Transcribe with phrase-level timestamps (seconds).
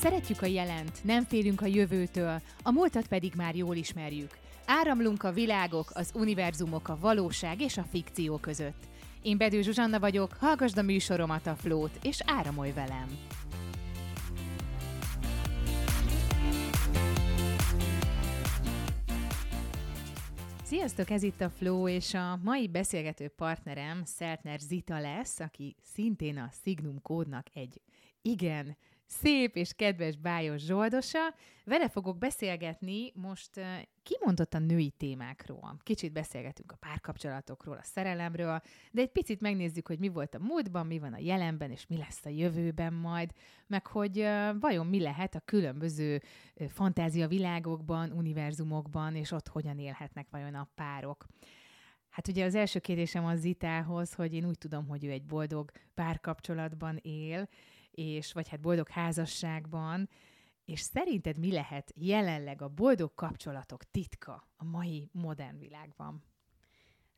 [0.00, 4.38] Szeretjük a jelent, nem félünk a jövőtől, a múltat pedig már jól ismerjük.
[4.66, 8.82] Áramlunk a világok, az univerzumok, a valóság és a fikció között.
[9.22, 13.06] Én Bedő Zsuzsanna vagyok, hallgasd a műsoromat a Flót, és áramolj velem!
[20.64, 26.38] Sziasztok, ez itt a Flow, és a mai beszélgető partnerem Szeltner Zita lesz, aki szintén
[26.38, 27.80] a Signum kódnak egy
[28.22, 28.76] igen
[29.08, 31.34] szép és kedves bájos zsoldosa.
[31.64, 33.50] Vele fogok beszélgetni most
[34.02, 35.76] kimondottan női témákról.
[35.82, 40.86] Kicsit beszélgetünk a párkapcsolatokról, a szerelemről, de egy picit megnézzük, hogy mi volt a múltban,
[40.86, 43.30] mi van a jelenben, és mi lesz a jövőben majd,
[43.66, 44.26] meg hogy
[44.60, 46.22] vajon mi lehet a különböző
[46.68, 51.26] fantáziavilágokban, univerzumokban, és ott hogyan élhetnek vajon a párok.
[52.08, 55.70] Hát ugye az első kérdésem az Zitához, hogy én úgy tudom, hogy ő egy boldog
[55.94, 57.48] párkapcsolatban él,
[57.98, 60.08] és vagy hát boldog házasságban,
[60.64, 66.22] és szerinted mi lehet jelenleg a boldog kapcsolatok titka a mai modern világban?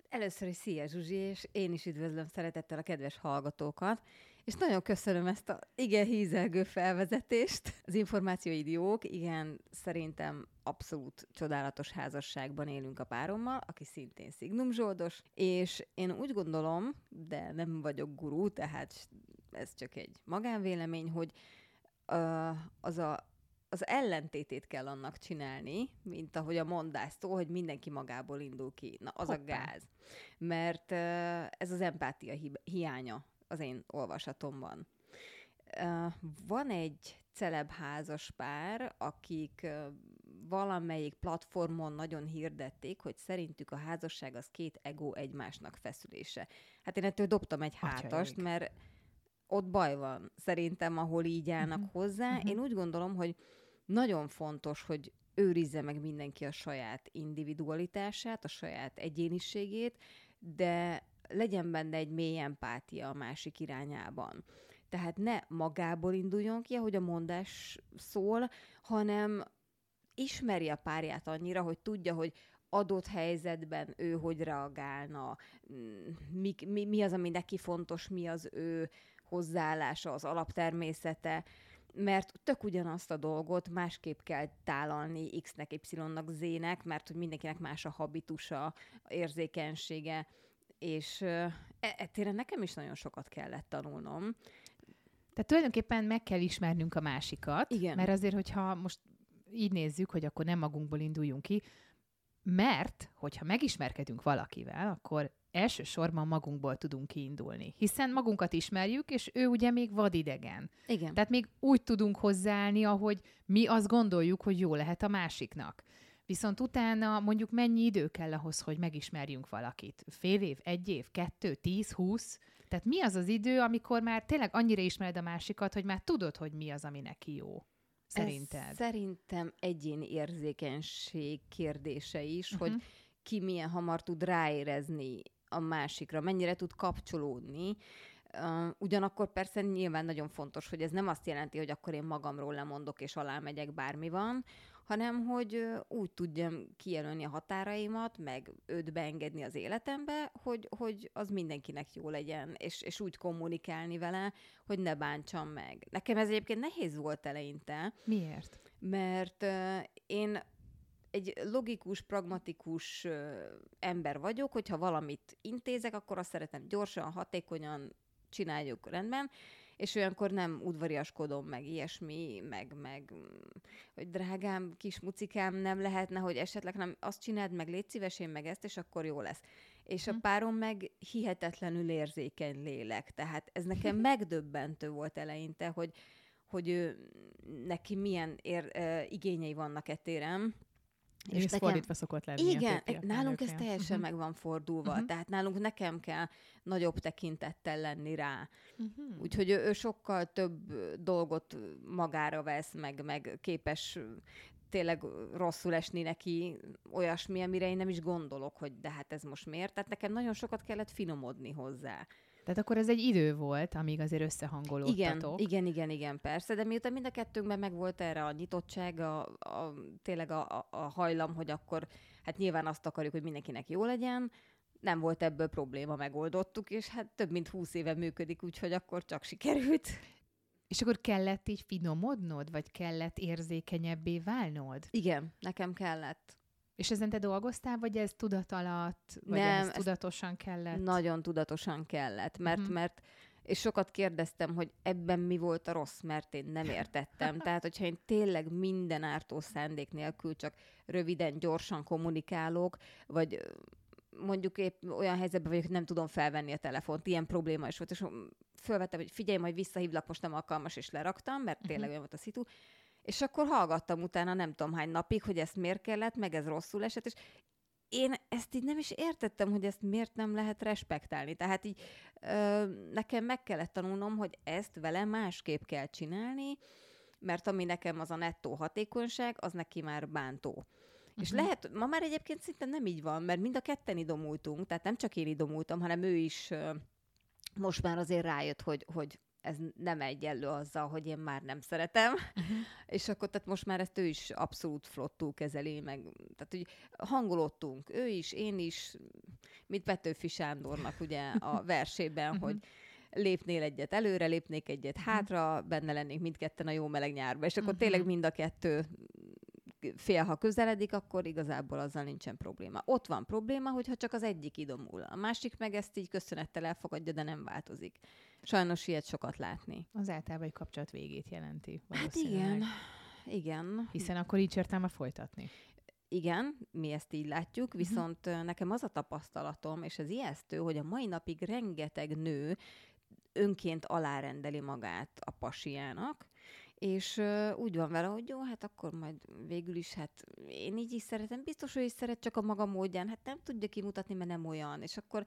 [0.08, 4.02] Először is szia Zsuzsi, és én is üdvözlöm szeretettel a kedves hallgatókat,
[4.44, 7.82] és nagyon köszönöm ezt a igen hízelgő felvezetést.
[7.84, 15.22] Az információid jók, igen, szerintem abszolút csodálatos házasságban élünk a párommal, aki szintén Szignum Zsoldos,
[15.34, 19.08] és én úgy gondolom, de nem vagyok gurú, tehát
[19.50, 21.32] ez csak egy magánvélemény, hogy
[22.06, 23.28] uh, az a
[23.72, 28.98] az ellentétét kell annak csinálni, mint ahogy a mondás szó, hogy mindenki magából indul ki.
[29.00, 29.40] Na, az Hoppá.
[29.42, 29.82] a gáz.
[30.38, 30.92] Mert
[31.60, 34.86] ez az empátia hi- hiánya az én olvasatomban.
[36.46, 39.66] Van egy celeb házas pár, akik
[40.48, 46.48] valamelyik platformon nagyon hirdették, hogy szerintük a házasság az két ego egymásnak feszülése.
[46.82, 48.72] Hát én ettől dobtam egy hátast, mert
[49.50, 51.92] ott baj van szerintem, ahol így állnak uh-huh.
[51.92, 52.36] hozzá.
[52.36, 52.50] Uh-huh.
[52.50, 53.36] Én úgy gondolom, hogy
[53.84, 59.98] nagyon fontos, hogy őrizze meg mindenki a saját individualitását, a saját egyéniségét,
[60.38, 64.44] de legyen benne egy mély empátia a másik irányában.
[64.88, 68.50] Tehát ne magából induljon ki, ahogy a mondás szól,
[68.82, 69.44] hanem
[70.14, 72.32] ismerje a párját annyira, hogy tudja, hogy
[72.68, 75.36] adott helyzetben ő hogy reagálna,
[76.30, 78.90] mi, mi, mi az, ami neki fontos, mi az ő
[79.30, 81.44] hozzáállása, az alaptermészete,
[81.94, 87.84] mert tök ugyanazt a dolgot másképp kell tálalni X-nek, Y-nak, Z-nek, mert hogy mindenkinek más
[87.84, 88.74] a habitusa,
[89.08, 90.26] érzékenysége,
[90.78, 94.36] és e, e nekem is nagyon sokat kellett tanulnom.
[95.32, 97.96] Tehát tulajdonképpen meg kell ismernünk a másikat, Igen.
[97.96, 99.00] mert azért, hogyha most
[99.52, 101.62] így nézzük, hogy akkor nem magunkból induljunk ki,
[102.42, 109.70] mert, hogyha megismerkedünk valakivel, akkor elsősorban magunkból tudunk kiindulni, hiszen magunkat ismerjük, és ő ugye
[109.70, 110.70] még vadidegen.
[110.86, 111.14] Igen.
[111.14, 115.82] Tehát még úgy tudunk hozzáállni, ahogy mi azt gondoljuk, hogy jó lehet a másiknak.
[116.26, 120.04] Viszont utána mondjuk mennyi idő kell ahhoz, hogy megismerjünk valakit?
[120.08, 122.38] Fél év, egy év, kettő, tíz, húsz?
[122.68, 126.36] Tehát mi az az idő, amikor már tényleg annyira ismered a másikat, hogy már tudod,
[126.36, 127.66] hogy mi az, ami neki jó?
[128.06, 128.68] Szerinted?
[128.68, 132.68] Ez szerintem egyéni érzékenység kérdése is, uh-huh.
[132.68, 132.82] hogy
[133.22, 137.76] ki milyen hamar tud ráérezni a másikra, mennyire tud kapcsolódni.
[138.78, 143.00] Ugyanakkor persze nyilván nagyon fontos, hogy ez nem azt jelenti, hogy akkor én magamról lemondok
[143.00, 144.44] és alámegyek, bármi van,
[144.90, 151.30] hanem hogy úgy tudjam kijelölni a határaimat, meg őt beengedni az életembe, hogy, hogy az
[151.30, 154.32] mindenkinek jó legyen, és, és úgy kommunikálni vele,
[154.66, 155.86] hogy ne bántsam meg.
[155.90, 157.92] Nekem ez egyébként nehéz volt eleinte.
[158.04, 158.60] Miért?
[158.78, 159.46] Mert
[160.06, 160.42] én
[161.10, 163.06] egy logikus, pragmatikus
[163.78, 167.92] ember vagyok, hogyha valamit intézek, akkor azt szeretem gyorsan, hatékonyan
[168.28, 169.30] csináljuk rendben,
[169.76, 173.12] és olyankor nem udvariaskodom, meg ilyesmi, meg, meg
[173.94, 178.28] hogy drágám, kis mucikám, nem lehetne, hogy esetleg nem azt csináld, meg légy szíves, én
[178.28, 179.40] meg ezt, és akkor jó lesz.
[179.84, 180.18] És a hm.
[180.18, 185.92] párom meg hihetetlenül érzékeny lélek, tehát ez nekem megdöbbentő volt eleinte, hogy,
[186.46, 187.10] hogy ő,
[187.66, 190.54] neki milyen ér, uh, igényei vannak etérem,
[191.28, 192.50] és, és nekem, fordítva szokott lenni.
[192.50, 194.10] Igen, nálunk ez teljesen uh-huh.
[194.10, 195.06] meg van fordulva, uh-huh.
[195.06, 196.26] tehát nálunk nekem kell
[196.62, 198.48] nagyobb tekintettel lenni rá.
[198.78, 199.22] Uh-huh.
[199.22, 200.72] Úgyhogy ő, ő sokkal több
[201.02, 203.98] dolgot magára vesz, meg, meg képes
[204.68, 205.02] tényleg
[205.32, 206.56] rosszul esni neki
[206.90, 209.74] olyasmi, amire én nem is gondolok, hogy de hát ez most miért.
[209.74, 212.06] Tehát nekem nagyon sokat kellett finomodni hozzá.
[212.50, 214.96] Tehát akkor ez egy idő volt, amíg azért összehangolódtatok.
[214.98, 219.22] Igen, igen, igen, igen, persze, de miután mind a kettőnkben megvolt erre a nyitottság, a,
[219.38, 221.86] a, tényleg a, a, hajlam, hogy akkor
[222.22, 224.30] hát nyilván azt akarjuk, hogy mindenkinek jó legyen,
[224.80, 229.22] nem volt ebből probléma, megoldottuk, és hát több mint húsz éve működik, úgyhogy akkor csak
[229.22, 229.88] sikerült.
[230.68, 234.86] És akkor kellett így finomodnod, vagy kellett érzékenyebbé válnod?
[234.90, 236.39] Igen, nekem kellett.
[236.80, 240.82] És ezen te dolgoztál, vagy ez tudat alatt, vagy Nem, ez tudatosan kellett?
[240.82, 242.72] Nagyon tudatosan kellett, mert, Mhm.
[242.72, 243.00] mert
[243.42, 247.38] és sokat kérdeztem, hogy ebben mi volt a rossz, mert én nem értettem.
[247.48, 250.54] Tehát, hogyha én tényleg minden ártó szándék nélkül csak
[250.86, 253.40] röviden, gyorsan kommunikálok, vagy
[254.16, 257.90] mondjuk épp olyan helyzetben vagyok, hogy nem tudom felvenni a telefont, ilyen probléma is volt,
[257.90, 258.04] és
[258.62, 262.16] fölvettem, hogy figyelj, majd visszahívlak, most nem alkalmas, és leraktam, mert tényleg olyan volt a
[262.16, 262.42] szitu.
[263.10, 266.84] És akkor hallgattam utána nem tudom hány napig, hogy ezt miért kellett, meg ez rosszul
[266.84, 267.12] esett, és
[267.88, 271.34] én ezt így nem is értettem, hogy ezt miért nem lehet respektálni.
[271.34, 271.80] Tehát így
[272.20, 276.58] ö, nekem meg kellett tanulnom, hogy ezt vele másképp kell csinálni,
[277.18, 280.50] mert ami nekem az a nettó hatékonyság, az neki már bántó.
[280.50, 280.66] Uh-huh.
[281.14, 281.40] És Mhm.
[281.40, 284.96] lehet, ma már egyébként szinte nem így van, mert mind a ketten idomultunk, tehát nem
[284.96, 286.70] csak én idomultam, hanem ő is ö,
[287.54, 292.12] most már azért rájött, hogy, hogy ez nem egyenlő azzal, hogy én már nem szeretem,
[292.14, 292.56] Uh-huh.
[292.86, 296.00] és akkor tehát most már ezt ő is abszolút flottul kezeli, meg
[296.36, 296.66] tehát hogy
[297.08, 298.96] hangolódtunk, ő is, én is,
[299.66, 302.42] mint Petőfi Sándornak ugye a versében, Mhm.
[302.42, 302.56] hogy
[303.10, 307.76] lépnél egyet előre, lépnék egyet hátra, benne lennénk mindketten a jó meleg nyárba, és akkor
[307.76, 308.84] tényleg mind a kettő
[309.96, 312.82] fél, ha közeledik, akkor igazából azzal nincsen probléma.
[312.84, 315.02] Ott van probléma, hogyha csak az egyik idomul.
[315.02, 317.96] A másik meg ezt így köszönettel elfogadja, de nem változik.
[318.42, 319.86] Sajnos ilyet sokat látni.
[319.92, 321.82] Az általában egy kapcsolat végét jelenti.
[321.88, 322.62] Hát igen,
[323.26, 323.88] igen.
[323.92, 325.50] Hiszen akkor így értelme folytatni.
[326.08, 327.76] Igen, mi ezt így látjuk, Mhm.
[327.76, 332.56] viszont uh nekem az a tapasztalatom, és ez ijesztő, hogy a mai napig rengeteg nő
[333.32, 336.26] önként alárendeli magát a pasiának,
[336.74, 339.16] és uh, úgy van vele, hogy jó, hát akkor majd
[339.46, 343.08] végül is, hát én így is szeretem, biztos, hogy is szeret csak a maga módján,
[343.08, 345.24] hát nem tudja kimutatni, mert nem olyan, és akkor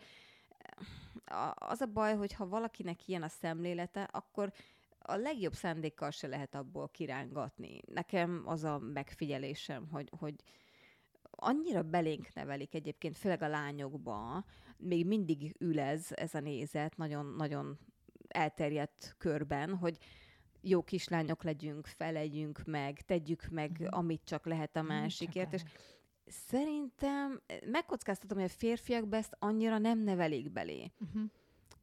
[1.55, 4.51] az a baj, hogy ha valakinek ilyen a szemlélete, akkor
[4.99, 7.79] a legjobb szándékkal se lehet abból kirángatni.
[7.93, 10.35] Nekem az a megfigyelésem, hogy, hogy
[11.31, 14.45] annyira belénk nevelik egyébként, főleg a lányokba,
[14.77, 17.79] még mindig ül ez, ez a nézet, nagyon-nagyon
[18.27, 19.97] elterjedt körben, hogy
[20.61, 23.93] jó kislányok legyünk, felegyünk meg, tegyük meg, Mhm.
[23.97, 25.92] amit csak lehet a másikért, és lehet.
[26.25, 30.91] Szerintem megkockáztatom, hogy a férfiakba ezt annyira nem nevelik belé.
[30.99, 31.23] Uh-huh.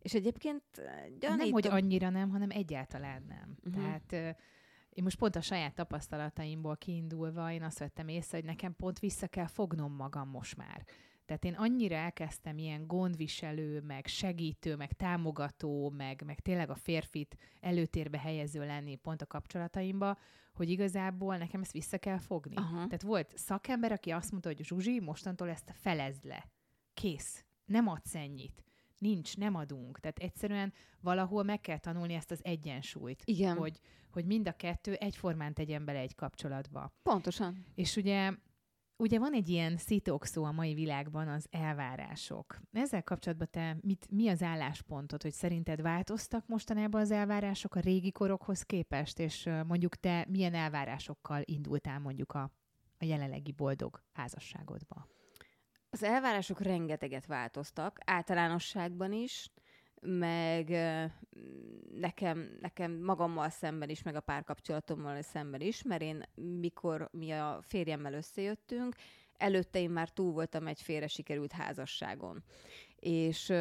[0.03, 1.53] És egyébként eh, Nem, gyanítom...
[1.53, 3.57] hogy annyira nem, hanem egyáltalán nem.
[3.63, 3.75] Mhm.
[3.75, 4.31] Tehát ö,
[4.91, 9.27] én most pont a saját tapasztalataimból kiindulva, én azt vettem észre, hogy nekem pont vissza
[9.27, 10.85] kell fognom magam most már.
[11.25, 17.37] Tehát én annyira elkezdtem ilyen gondviselő, meg segítő, meg támogató, meg, meg tényleg a férfit
[17.61, 20.19] előtérbe helyező lenni pont a kapcsolataimba,
[20.53, 22.57] hogy igazából nekem ezt vissza kell fogni.
[22.57, 22.75] Aha.
[22.75, 26.51] Tehát volt szakember, aki azt mondta, hogy Zsuzsi, mostantól ezt felezd le.
[26.95, 27.45] Kész.
[27.65, 28.65] Nem adsz ennyit.
[28.99, 30.01] Nincs, nem adunk.
[30.01, 33.23] Tehát egyszerűen valahol meg kell tanulni ezt az egyensúlyt.
[33.25, 33.81] Igen, hogy...
[34.11, 36.93] Hogy, mind a kettő egyformán tegyen bele egy kapcsolatba.
[37.03, 37.67] pontosan.
[37.75, 38.33] És ugye,
[39.01, 39.77] ugye van egy ilyen
[40.21, 42.61] szó a mai világban, az elvárások.
[42.73, 48.13] Ezzel kapcsolatban te mit, mi az álláspontod, hogy szerinted változtak mostanában az elvárások a régi
[48.13, 52.43] korokhoz képest, és mondjuk te milyen elvárásokkal indultál mondjuk a,
[52.99, 55.07] a jelenlegi boldog házasságodba?
[55.91, 59.51] Az elvárások rengeteget változtak, általánosságban is,
[60.01, 60.69] meg
[61.95, 67.59] nekem, nekem magammal szemben is, meg a párkapcsolatommal szemben is, mert én mikor mi a
[67.63, 68.95] férjemmel összejöttünk,
[69.37, 72.45] előtte én már túl voltam egy félre sikerült házasságon.
[72.97, 73.53] És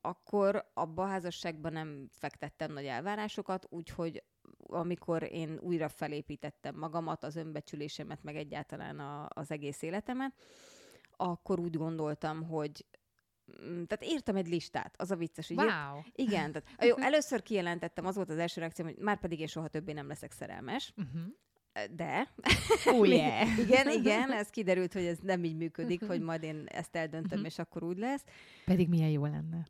[0.00, 4.24] akkor abba a házasságban nem fektettem nagy elvárásokat, úgyhogy
[4.58, 10.34] amikor én újra felépítettem magamat, az önbecsülésemet, meg egyáltalán a, az egész életemet,
[11.16, 12.86] akkor úgy gondoltam, hogy
[13.86, 16.00] tehát írtam egy listát, az a vicces, hogy írt, Wow!
[16.12, 19.68] igen, tehát, jó, először kijelentettem, az volt az első reakcióm, hogy már pedig én soha
[19.68, 21.22] többé nem leszek szerelmes, Uh-huh.
[21.96, 22.28] de
[22.86, 23.58] Oh yeah!
[23.58, 27.58] igen, igen, ez kiderült, hogy ez nem így működik, hogy majd én ezt eldöntöm, és
[27.58, 28.24] akkor úgy lesz.
[28.64, 29.66] Pedig milyen jó lenne.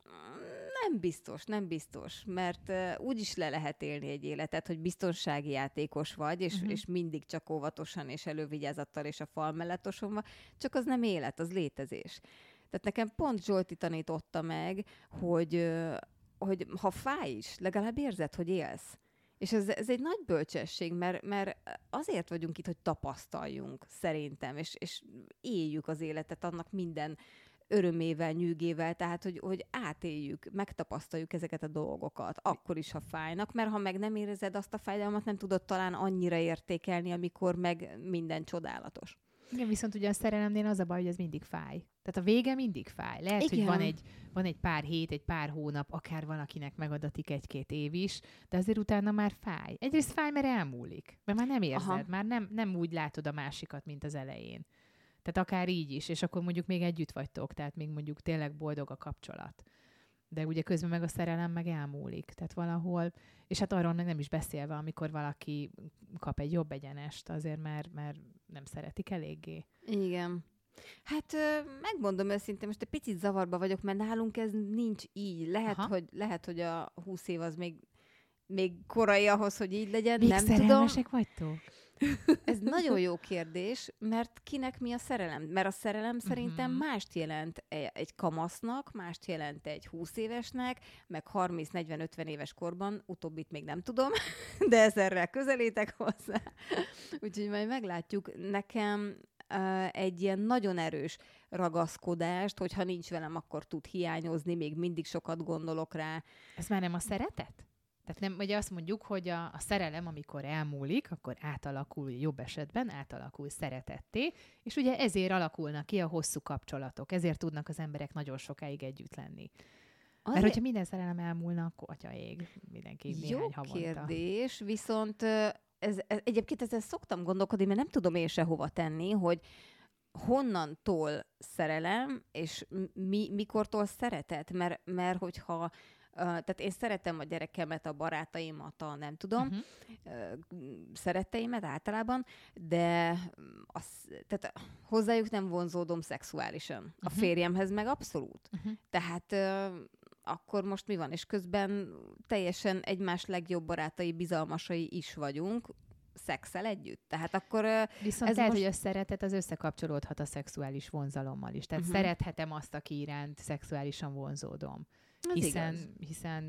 [0.89, 5.49] Nem biztos, nem biztos, mert uh, úgy is le lehet élni egy életet, hogy biztonsági
[5.49, 6.61] játékos vagy, és, Mhm.
[6.61, 6.71] uh-huh.
[6.77, 10.23] és mindig csak óvatosan és elővigyázattal és a fal mellett osonva,
[10.57, 12.19] csak az nem élet, az létezés.
[12.75, 15.71] Tehát nekem pont Zsolti tanította meg, hogy,
[16.37, 18.97] hogy ha fáj is, legalább érzed, hogy élsz.
[19.37, 21.57] És ez, ez egy nagy bölcsesség, mert, mert
[21.89, 25.03] azért vagyunk itt, hogy tapasztaljunk, szerintem, és, és
[25.41, 27.17] éljük az életet annak minden
[27.67, 33.69] örömével, nyűgével, tehát hogy, hogy átéljük, megtapasztaljuk ezeket a dolgokat, akkor is, ha fájnak, mert
[33.69, 38.43] ha meg nem érezed azt a fájdalmat, nem tudod talán annyira értékelni, amikor meg minden
[38.43, 39.17] csodálatos.
[39.51, 41.85] Igen, viszont ugye a szerelemnél az a baj, hogy ez mindig fáj.
[42.01, 43.21] Tehát a vége mindig fáj.
[43.21, 43.57] Lehet, Igen.
[43.57, 44.01] hogy van egy,
[44.33, 48.77] van egy pár hét, egy pár hónap, akár valakinek megadatik egy-két év is, de azért
[48.77, 49.75] utána már fáj.
[49.79, 51.19] Egyrészt fáj, mert elmúlik.
[51.23, 52.03] Mert már nem érzed, Aha.
[52.07, 54.65] már nem, nem úgy látod a másikat, mint az elején.
[55.21, 58.91] Tehát akár így is, és akkor mondjuk még együtt vagytok, tehát még mondjuk tényleg boldog
[58.91, 59.63] a kapcsolat.
[60.27, 62.25] De ugye közben meg a szerelem meg elmúlik.
[62.25, 63.13] Tehát valahol,
[63.47, 65.71] és hát arról meg nem is beszélve, amikor valaki
[66.19, 69.65] kap egy jobb egyenest, azért mert, mert nem szeretik eléggé.
[69.85, 70.43] Igen.
[71.03, 71.35] Hát
[71.81, 75.47] megmondom őszintén, most egy picit zavarba vagyok, mert nálunk ez nincs így.
[75.47, 75.87] Lehet, Aha.
[75.87, 77.75] hogy, lehet hogy a 20 év az még,
[78.45, 80.19] még korai ahhoz, hogy így legyen.
[80.19, 80.57] Még nem tudom.
[80.57, 81.57] szerelmesek vagytok?
[82.45, 85.43] Ez nagyon jó kérdés, mert kinek mi a szerelem?
[85.43, 86.79] Mert a szerelem szerintem Mhm.
[86.79, 93.51] mást jelent e- egy kamasznak, mást jelent egy 20 évesnek, meg 30-40-50 éves korban, utóbbit
[93.51, 94.09] még nem tudom,
[94.69, 96.41] de ezerrel közelítek hozzá.
[97.21, 98.49] Úgyhogy majd meglátjuk.
[98.49, 99.17] Nekem
[99.91, 101.17] egy ilyen nagyon erős
[101.49, 106.23] ragaszkodást, hogyha nincs velem, akkor tud hiányozni, még mindig sokat gondolok rá.
[106.57, 107.65] Ez már nem a szeretet?
[108.05, 112.89] Tehát nem, ugye azt mondjuk, hogy a, a szerelem, amikor elmúlik, akkor átalakul, jobb esetben
[112.89, 114.33] átalakul szeretetté,
[114.63, 119.15] és ugye ezért alakulnak ki a hosszú kapcsolatok, ezért tudnak az emberek nagyon sokáig együtt
[119.15, 119.49] lenni.
[120.23, 123.79] Mert hogyha minden szerelem elmúlna, akkor atya ég, mindenki Jó néhány havonta.
[123.79, 125.23] kérdés, viszont
[125.79, 129.39] ez, ez, egyébként ezzel szoktam gondolkodni, mert nem tudom én se hova tenni, hogy
[130.11, 135.71] honnantól szerelem, és mi, mikortól szeretet, mert, mert hogyha
[136.15, 139.63] tehát én szeretem a gyerekemet, a barátaimat, a nem tudom, Uh-huh.
[140.05, 140.61] uh,
[140.93, 143.13] szeretteimet általában, de
[143.67, 143.85] az,
[144.27, 144.53] tehát
[144.83, 146.93] hozzájuk nem vonzódom szexuálisan.
[146.99, 147.19] A Mhm.
[147.19, 148.49] férjemhez meg abszolút.
[148.53, 148.71] Uh-huh.
[148.89, 149.35] Tehát
[150.23, 151.11] akkor most mi van?
[151.11, 151.93] És közben
[152.27, 155.67] teljesen egymás legjobb barátai, bizalmasai is vagyunk,
[156.13, 157.01] szexel együtt.
[157.07, 157.63] Tehát akkor
[158.01, 161.65] Viszont Ez lehet, most- hogy a szeretet az összekapcsolódhat a szexuális vonzalommal is.
[161.65, 161.99] Tehát uh-huh.
[161.99, 164.87] szerethetem azt, aki iránt szexuálisan vonzódom.
[165.29, 166.07] Ez hiszen, igaz.
[166.07, 166.43] hiszen,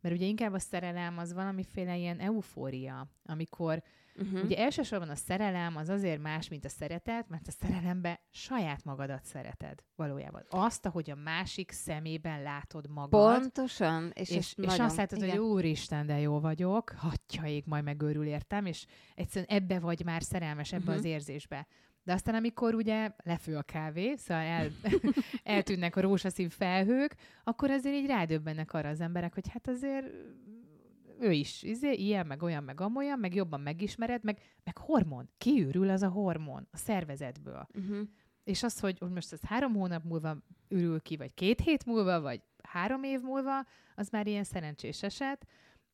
[0.00, 3.82] mert ugye inkább a szerelem az valamiféle ilyen eufória, amikor
[4.18, 4.44] Uh-huh.
[4.44, 9.24] Ugye elsősorban a szerelem az azért más, mint a szeretet, mert a szerelembe saját magadat
[9.24, 10.42] szereted valójában.
[10.48, 14.10] Azt, ahogy a másik szemében látod magad, Pontosan.
[14.14, 15.30] És, és, és, nagyon, azt látod, igen.
[15.30, 20.72] hogy úristen, de jó vagyok, hatyaig majd megőrül értem, és egyszerűen ebbe vagy már szerelmes,
[20.72, 20.98] ebbe Mhm.
[20.98, 21.66] az érzésbe.
[22.06, 24.70] De aztán, amikor ugye lefő a kávé, szóval el,
[25.56, 30.06] eltűnnek a rózsaszín felhők, akkor azért így rádöbbennek arra az emberek, hogy hát azért
[31.20, 35.28] ő is izé, ilyen, meg olyan, meg amolyan, meg jobban megismered, meg, meg hormon.
[35.38, 37.66] Kiürül az a hormon a szervezetből.
[37.74, 38.08] Uh-huh.
[38.44, 40.36] És az, hogy, hogy most ez három hónap múlva
[40.68, 45.46] ürül ki, vagy két hét múlva, vagy három év múlva, az már ilyen szerencsés eset,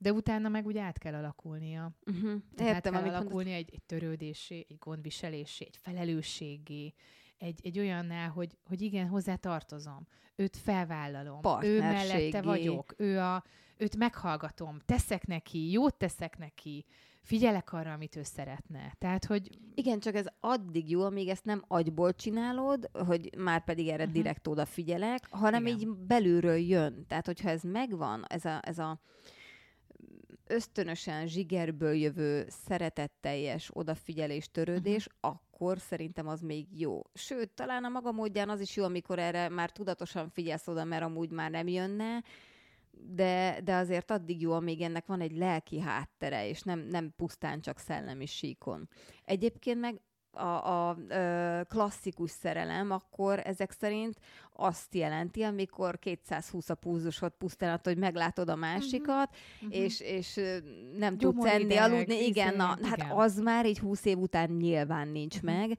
[0.02, 1.90] de utána meg úgy át kell alakulnia.
[2.06, 2.40] Uh-huh.
[2.54, 6.94] Tehát át kell alakulnia egy, egy törődésé, egy gondviselésé, egy felelősségé,
[7.38, 10.06] egy, egy olyanná, hogy, hogy igen, hozzá tartozom.
[10.36, 11.40] Őt felvállalom.
[11.62, 12.94] Ő mellette vagyok.
[12.96, 13.44] Ő a,
[13.76, 14.78] őt meghallgatom.
[14.84, 16.84] Teszek neki, jót teszek neki.
[17.20, 18.94] Figyelek arra, amit ő szeretne.
[18.98, 23.88] Tehát, hogy Igen, csak ez addig jó, amíg ezt nem agyból csinálod, hogy már pedig
[23.88, 24.12] erre uh-huh.
[24.12, 25.78] direkt odafigyelek, hanem Igen.
[25.78, 27.04] így belülről jön.
[27.08, 29.00] Tehát, hogyha ez megvan, ez a, ez a
[30.46, 35.40] ösztönösen zsigerből jövő szeretetteljes odafigyelés, törődés, uh-huh.
[35.40, 37.00] akkor szerintem az még jó.
[37.14, 41.02] Sőt, talán a maga módján az is jó, amikor erre már tudatosan figyelsz oda, mert
[41.02, 42.22] amúgy már nem jönne,
[42.90, 47.60] de, de azért addig jó, amíg ennek van egy lelki háttere, és nem, nem pusztán
[47.60, 48.88] csak szellemi síkon.
[49.24, 50.00] Egyébként meg
[50.34, 54.18] a, a ö, klasszikus szerelem, akkor ezek szerint
[54.52, 59.70] azt jelenti, amikor 220 a púzusod pusztán attól, hogy meglátod a másikat, Mhm.
[59.72, 60.40] és, és
[60.98, 62.26] nem tudsz enni, aludni.
[62.26, 63.10] Igen, izé, na, hát igen.
[63.10, 65.46] az már így 20 év után nyilván nincs Mhm.
[65.52, 65.78] meg,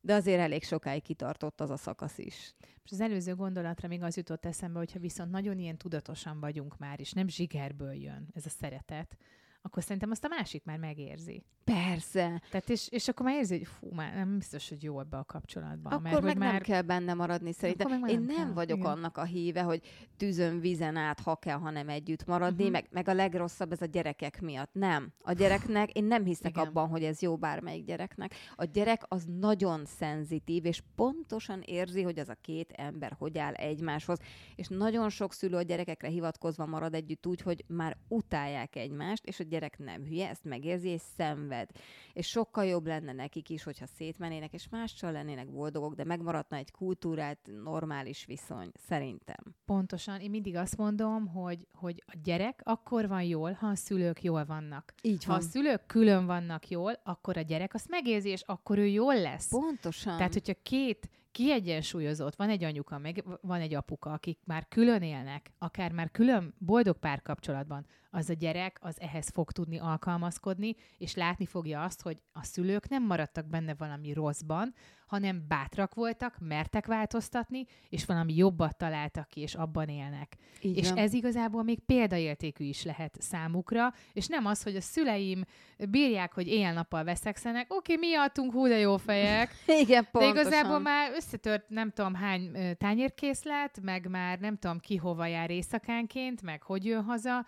[0.00, 2.54] de azért elég sokáig kitartott az a szakasz is.
[2.84, 7.00] És az előző gondolatra még az jutott eszembe, hogyha viszont nagyon ilyen tudatosan vagyunk már,
[7.00, 9.16] és nem zsigerből jön ez a szeretet,
[9.62, 11.44] akkor szerintem azt a másik már megérzi.
[11.64, 12.42] Persze.
[12.50, 15.24] Tehát és, és akkor már érzi, hogy fú, már nem biztos, hogy jó ebbe a
[15.24, 15.92] kapcsolatban.
[15.92, 18.04] Akkor mert meg hogy nem már kell benne maradni szerintem.
[18.04, 18.90] Én nem nem kell, vagyok igen.
[18.90, 19.80] annak a híve, hogy
[20.16, 22.72] tűzön, vízen át, ha kell, hanem együtt maradni, Mhm.
[22.72, 24.70] meg, meg a legrosszabb ez a gyerekek miatt.
[24.72, 25.12] Nem.
[25.18, 26.66] A gyereknek, én nem hiszek Igen.
[26.66, 28.34] abban, hogy ez jó bármelyik gyereknek.
[28.56, 33.54] A gyerek az nagyon szenzitív, és pontosan érzi, hogy az a két ember hogy áll
[33.54, 34.18] egymáshoz.
[34.54, 39.40] És nagyon sok szülő a gyerekekre hivatkozva marad együtt úgy, hogy már utálják egymást, és
[39.40, 41.70] a gyerek nem hülye, ezt megérzi és szenved.
[42.12, 46.70] És sokkal jobb lenne nekik is, hogyha szétmennének, és mással lennének boldogok, de megmaradna egy
[46.70, 49.54] kultúrát, normális viszony, szerintem.
[49.64, 50.20] Pontosan.
[50.20, 54.44] Én mindig azt mondom, hogy, hogy a gyerek akkor van jól, ha a szülők jól
[54.44, 54.94] vannak.
[55.02, 58.86] Így Ha a szülők külön vannak jól, akkor a gyerek azt megérzi, és akkor ő
[58.86, 59.48] jól lesz.
[59.48, 60.16] Pontosan.
[60.16, 65.50] Tehát, hogyha két kiegyensúlyozott, van egy anyuka, meg van egy apuka, akik már külön élnek,
[65.58, 71.46] akár már külön boldog párkapcsolatban, az a gyerek az ehhez fog tudni alkalmazkodni, és látni
[71.46, 74.74] fogja azt, hogy a szülők nem maradtak benne valami rosszban,
[75.06, 80.36] hanem bátrak voltak, mertek változtatni, és valami jobbat találtak ki, és abban élnek.
[80.60, 80.98] Így és van.
[80.98, 85.44] ez igazából még példaértékű is lehet számukra, és nem az, hogy a szüleim
[85.90, 89.50] bírják, hogy éjjel-nappal veszekszenek, oké, okay, miattunk hú de jó fejek,
[89.82, 90.36] Igen, de pontosan.
[90.36, 96.42] igazából már összetört nem tudom hány tányérkészlet, meg már nem tudom ki hova jár éjszakánként,
[96.42, 97.46] meg hogy jön haza,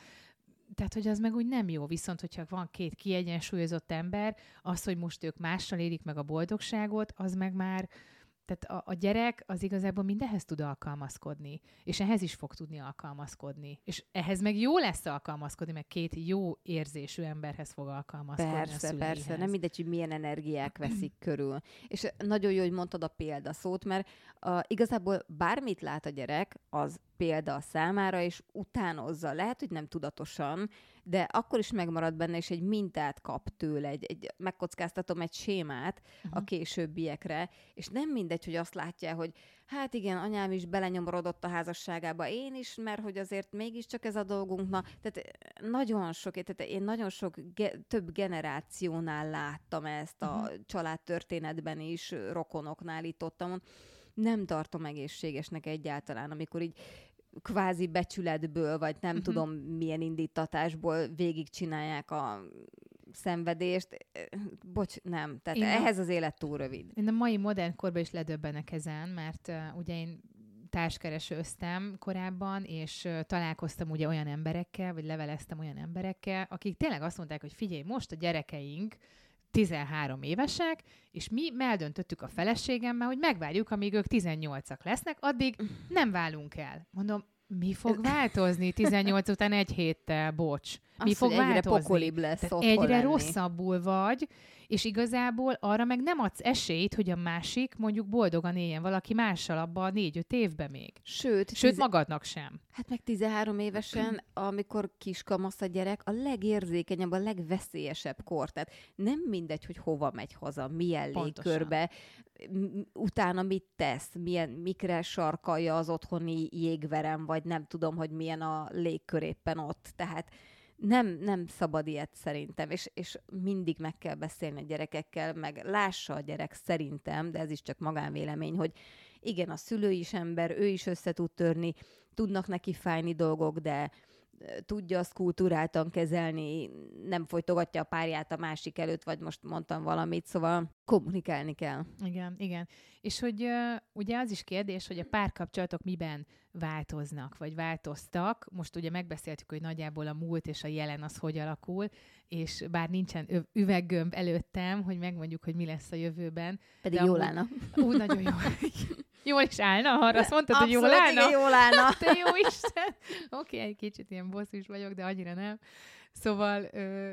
[0.75, 1.87] tehát, hogy az meg úgy nem jó.
[1.87, 7.13] Viszont, hogyha van két kiegyensúlyozott ember, az, hogy most ők mással élik meg a boldogságot,
[7.17, 7.89] az meg már,
[8.51, 13.81] tehát a, a gyerek az igazából mindenhez tud alkalmazkodni, és ehhez is fog tudni alkalmazkodni.
[13.85, 19.37] És ehhez meg jó lesz alkalmazkodni, meg két jó érzésű emberhez fog alkalmazkodni Persze, persze.
[19.37, 21.59] Nem mindegy, hogy milyen energiák veszik körül.
[21.89, 24.09] És nagyon jó, hogy mondtad a példaszót, mert
[24.47, 29.33] uh, igazából bármit lát a gyerek, az példa a számára, és utánozza.
[29.33, 30.71] Lehet, hogy nem tudatosan,
[31.11, 36.03] de akkor is megmarad benne, és egy mintát kap tőle, egy, egy megkockáztatom egy sémát
[36.17, 36.37] uh-huh.
[36.41, 39.33] a későbbiekre, és nem mindegy, hogy azt látja, hogy
[39.67, 44.23] hát igen, anyám is belenyomorodott a házasságába, én is, mert hogy azért mégiscsak ez a
[44.23, 44.71] dolgunk.
[44.71, 50.55] Na, tehát nagyon sok, tehát én nagyon sok, ge- több generációnál láttam ezt a uh-huh.
[50.67, 53.45] családtörténetben is, rokonoknál itt ott,
[54.15, 56.79] nem tartom egészségesnek egyáltalán, amikor így
[57.43, 59.25] kvázi becsületből, vagy nem uh-huh.
[59.25, 62.43] tudom milyen indítatásból végigcsinálják a
[63.13, 64.07] szenvedést.
[64.73, 65.39] Bocs, nem.
[65.43, 66.91] Tehát én ehhez az élet túl rövid.
[66.95, 70.21] Én a mai modern korban is ledöbbenek ezen, mert uh, ugye én
[70.71, 77.41] társkeresőztem korábban, és találkoztam ugye olyan emberekkel, vagy leveleztem olyan emberekkel, akik tényleg azt mondták,
[77.41, 78.97] hogy figyelj, most a gyerekeink
[79.51, 85.57] 13 évesek, és mi eldöntöttük a feleségemmel, hogy megvárjuk, amíg ők 18-ak lesznek, addig
[85.89, 86.87] nem válunk el.
[86.91, 90.79] Mondom, mi fog változni 18 után egy héttel, bocs?
[91.05, 91.79] Mi fog hogy egyre változni?
[91.81, 93.03] pokolibb lesz Tehát egyre lenni.
[93.03, 94.29] rosszabbul vagy,
[94.67, 99.59] és igazából arra meg nem adsz esélyt, hogy a másik mondjuk boldogan éljen valaki mással
[99.59, 100.93] abban a négy-öt évben még.
[101.03, 102.61] Sőt, Sőt, tize- magadnak sem.
[102.71, 108.51] Hát meg 13 évesen, amikor kiskamasz a gyerek, a legérzékenyebb, a legveszélyesebb kor.
[108.51, 111.53] Tehát nem mindegy, hogy hova megy haza, milyen Pontosan.
[111.53, 111.91] légkörbe,
[112.93, 118.69] utána mit tesz, milyen, mikre sarkalja az otthoni jégverem, vagy nem tudom, hogy milyen a
[118.73, 119.93] légkör éppen ott.
[119.97, 120.29] Tehát
[120.81, 126.15] nem, nem szabad ilyet szerintem, és, és mindig meg kell beszélni a gyerekekkel, meg lássa
[126.15, 128.73] a gyerek szerintem, de ez is csak magánvélemény, hogy
[129.21, 131.75] igen, a szülő is ember, ő is össze tud törni,
[132.15, 133.91] tudnak neki fájni dolgok, de
[134.67, 136.71] tudja azt kultúráltan kezelni,
[137.05, 141.85] nem folytogatja a párját a másik előtt, vagy most mondtam valamit, szóval kommunikálni kell.
[142.05, 142.69] Igen, igen.
[143.01, 143.47] És hogy
[143.93, 148.47] ugye az is kérdés, hogy a párkapcsolatok miben változnak, vagy változtak.
[148.51, 151.89] Most ugye megbeszéltük, hogy nagyjából a múlt és a jelen az hogy alakul,
[152.29, 156.61] és bár nincsen üveggömb előttem, hogy megmondjuk, hogy mi lesz a jövőben.
[156.83, 157.47] Pedig amúgy- állna.
[157.77, 158.31] Úgy nagyon jó.
[159.23, 161.11] Jól is állna, arra azt mondtad, hogy jól állna?
[161.11, 161.93] igen, jól állna.
[161.99, 162.95] Te jó Isten!
[163.31, 165.59] Oké, okay, egy kicsit ilyen bosszús vagyok, de annyira nem.
[166.13, 167.13] Szóval, ö,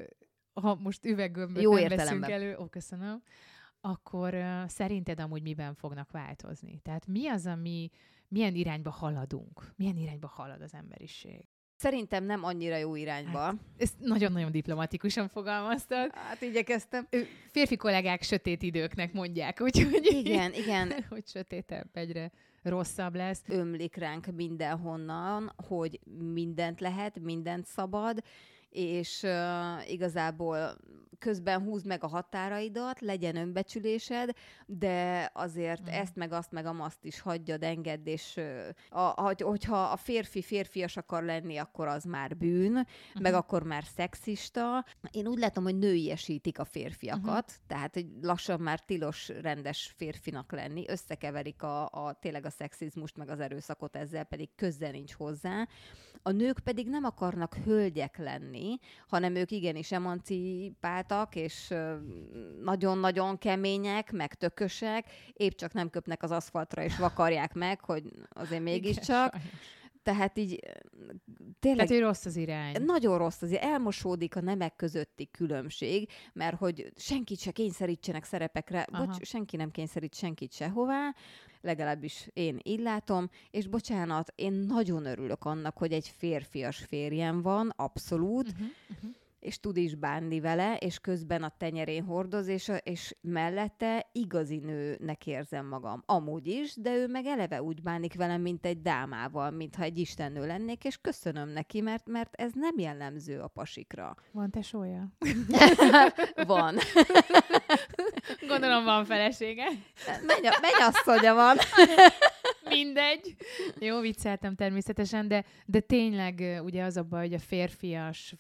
[0.54, 3.24] ha most üveggömböt Jó nem veszünk elő, ó, köszönöm,
[3.82, 6.80] akkor ö, szerinted amúgy miben fognak változni?
[6.84, 7.90] Tehát mi az, ami,
[8.28, 9.74] milyen irányba haladunk?
[9.76, 11.46] Milyen irányba halad az emberiség?
[11.78, 13.40] Szerintem nem annyira jó irányba.
[13.40, 16.12] Hát, Ezt nagyon-nagyon diplomatikusan fogalmaztad.
[16.14, 17.08] hát igyekeztem.
[17.52, 20.94] Férfi kollégák sötét időknek mondják, úgyhogy Igen, igen.
[21.10, 22.32] hogy sötétebb, egyre
[22.64, 23.42] rosszabb lesz.
[23.48, 26.00] ömlik ránk mindenhonnan, hogy
[26.34, 28.24] mindent lehet, mindent szabad,
[28.70, 30.78] és uh, igazából
[31.20, 34.30] közben húzd meg a határaidat, legyen önbecsülésed,
[34.66, 35.94] de azért Mm.
[35.94, 40.42] ezt meg azt meg amaszt is hagyjad, engedd, és uh, a, hogy, hogyha a férfi
[40.42, 43.22] férfias akar lenni, akkor az már bűn, uh-huh.
[43.22, 44.86] meg akkor már szexista.
[45.12, 47.68] Én úgy látom, hogy nőiesítik a férfiakat, uh-huh.
[47.68, 53.30] tehát hogy lassan már tilos rendes férfinak lenni, összekeverik a, a tényleg a szexizmust, meg
[53.30, 55.68] az erőszakot ezzel, pedig közel nincs hozzá.
[56.22, 58.67] A nők pedig nem akarnak hölgyek lenni,
[59.08, 61.74] hanem ők igenis emancipáltak, és
[62.62, 68.64] nagyon-nagyon kemények, meg tökösek, épp csak nem köpnek az aszfaltra, és vakarják meg, hogy azért
[68.64, 69.36] mégiscsak.
[69.36, 69.76] Igen, sajnos.
[70.08, 70.60] Tehát így
[71.60, 72.84] tényleg Tehát, hogy rossz az irány.
[72.84, 79.06] nagyon rossz, azért elmosódik a nemek közötti különbség, mert hogy senkit se kényszerítsenek szerepekre, Aha.
[79.06, 81.16] bocs, senki nem kényszerít senkit sehová,
[81.62, 87.74] legalábbis én így látom, és bocsánat, én nagyon örülök annak, hogy egy férfias férjem van,
[87.76, 89.10] abszolút, Uh-huh, uh-huh.
[89.48, 95.28] És tud is bánni vele, és közben a tenyerén hordoz, és, és mellette igazi nőnek
[95.28, 96.04] érzem magam.
[96.06, 100.46] Amúgy is, de ő meg eleve úgy bánik velem, mint egy dámával, mintha egy istennő
[100.46, 104.16] lennék, és köszönöm neki, mert, mert ez nem jellemző a pasikra.
[104.32, 105.08] Van tesója?
[106.48, 106.76] Van.
[108.48, 109.68] Gondolom van felesége.
[110.06, 111.58] Mennyi, mennyasszonya van.
[112.70, 113.36] Mindegy.
[113.80, 118.34] Jó, vicceltem természetesen, de, de tényleg ugye az a baj, hogy a férfias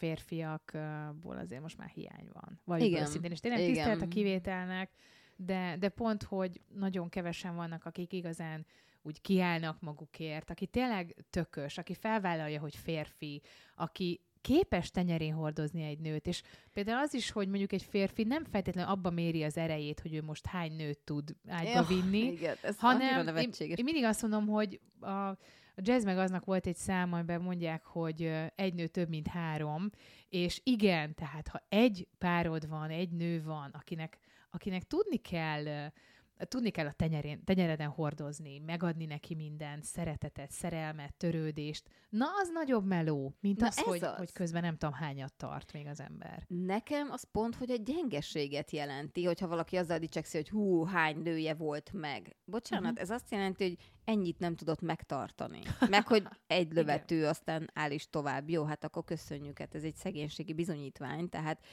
[0.97, 2.59] férfiakból azért most már hiány van.
[2.63, 3.05] Vagy Igen.
[3.05, 3.73] szintén, és tényleg Igen.
[3.73, 4.89] tisztelt a kivételnek,
[5.35, 8.65] de, de pont, hogy nagyon kevesen vannak, akik igazán
[9.01, 13.41] úgy kiállnak magukért, aki tényleg tökös, aki felvállalja, hogy férfi,
[13.75, 16.41] aki képes tenyerén hordozni egy nőt, és
[16.73, 20.21] például az is, hogy mondjuk egy férfi nem feltétlenül abba méri az erejét, hogy ő
[20.21, 24.79] most hány nőt tud ágyba vinni, Igen, ez hanem én, én mindig azt mondom, hogy
[24.99, 25.37] a,
[25.77, 29.89] a jazz meg aznak volt egy száma, amiben mondják, hogy egy nő több, mint három,
[30.29, 35.89] és igen, tehát ha egy párod van, egy nő van, akinek, akinek tudni kell
[36.37, 41.89] tudni kell a tenyerén, tenyereden hordozni, megadni neki mindent, szeretetet, szerelmet, törődést.
[42.09, 44.15] Na, az nagyobb meló, mint Na, az, hogy, az.
[44.17, 46.43] hogy közben nem tudom hányat tart még az ember.
[46.47, 51.53] Nekem az pont, hogy egy gyengeséget jelenti, hogyha valaki azzal dicsekszi, hogy hú, hány nője
[51.53, 52.35] volt meg.
[52.45, 53.01] Bocsánat, Mhm.
[53.01, 55.59] ez azt jelenti, hogy ennyit nem tudott megtartani.
[55.89, 58.49] Meg, hogy egy lövető, aztán áll is tovább.
[58.49, 61.65] Jó, hát akkor köszönjük, hát ez egy szegénységi bizonyítvány, tehát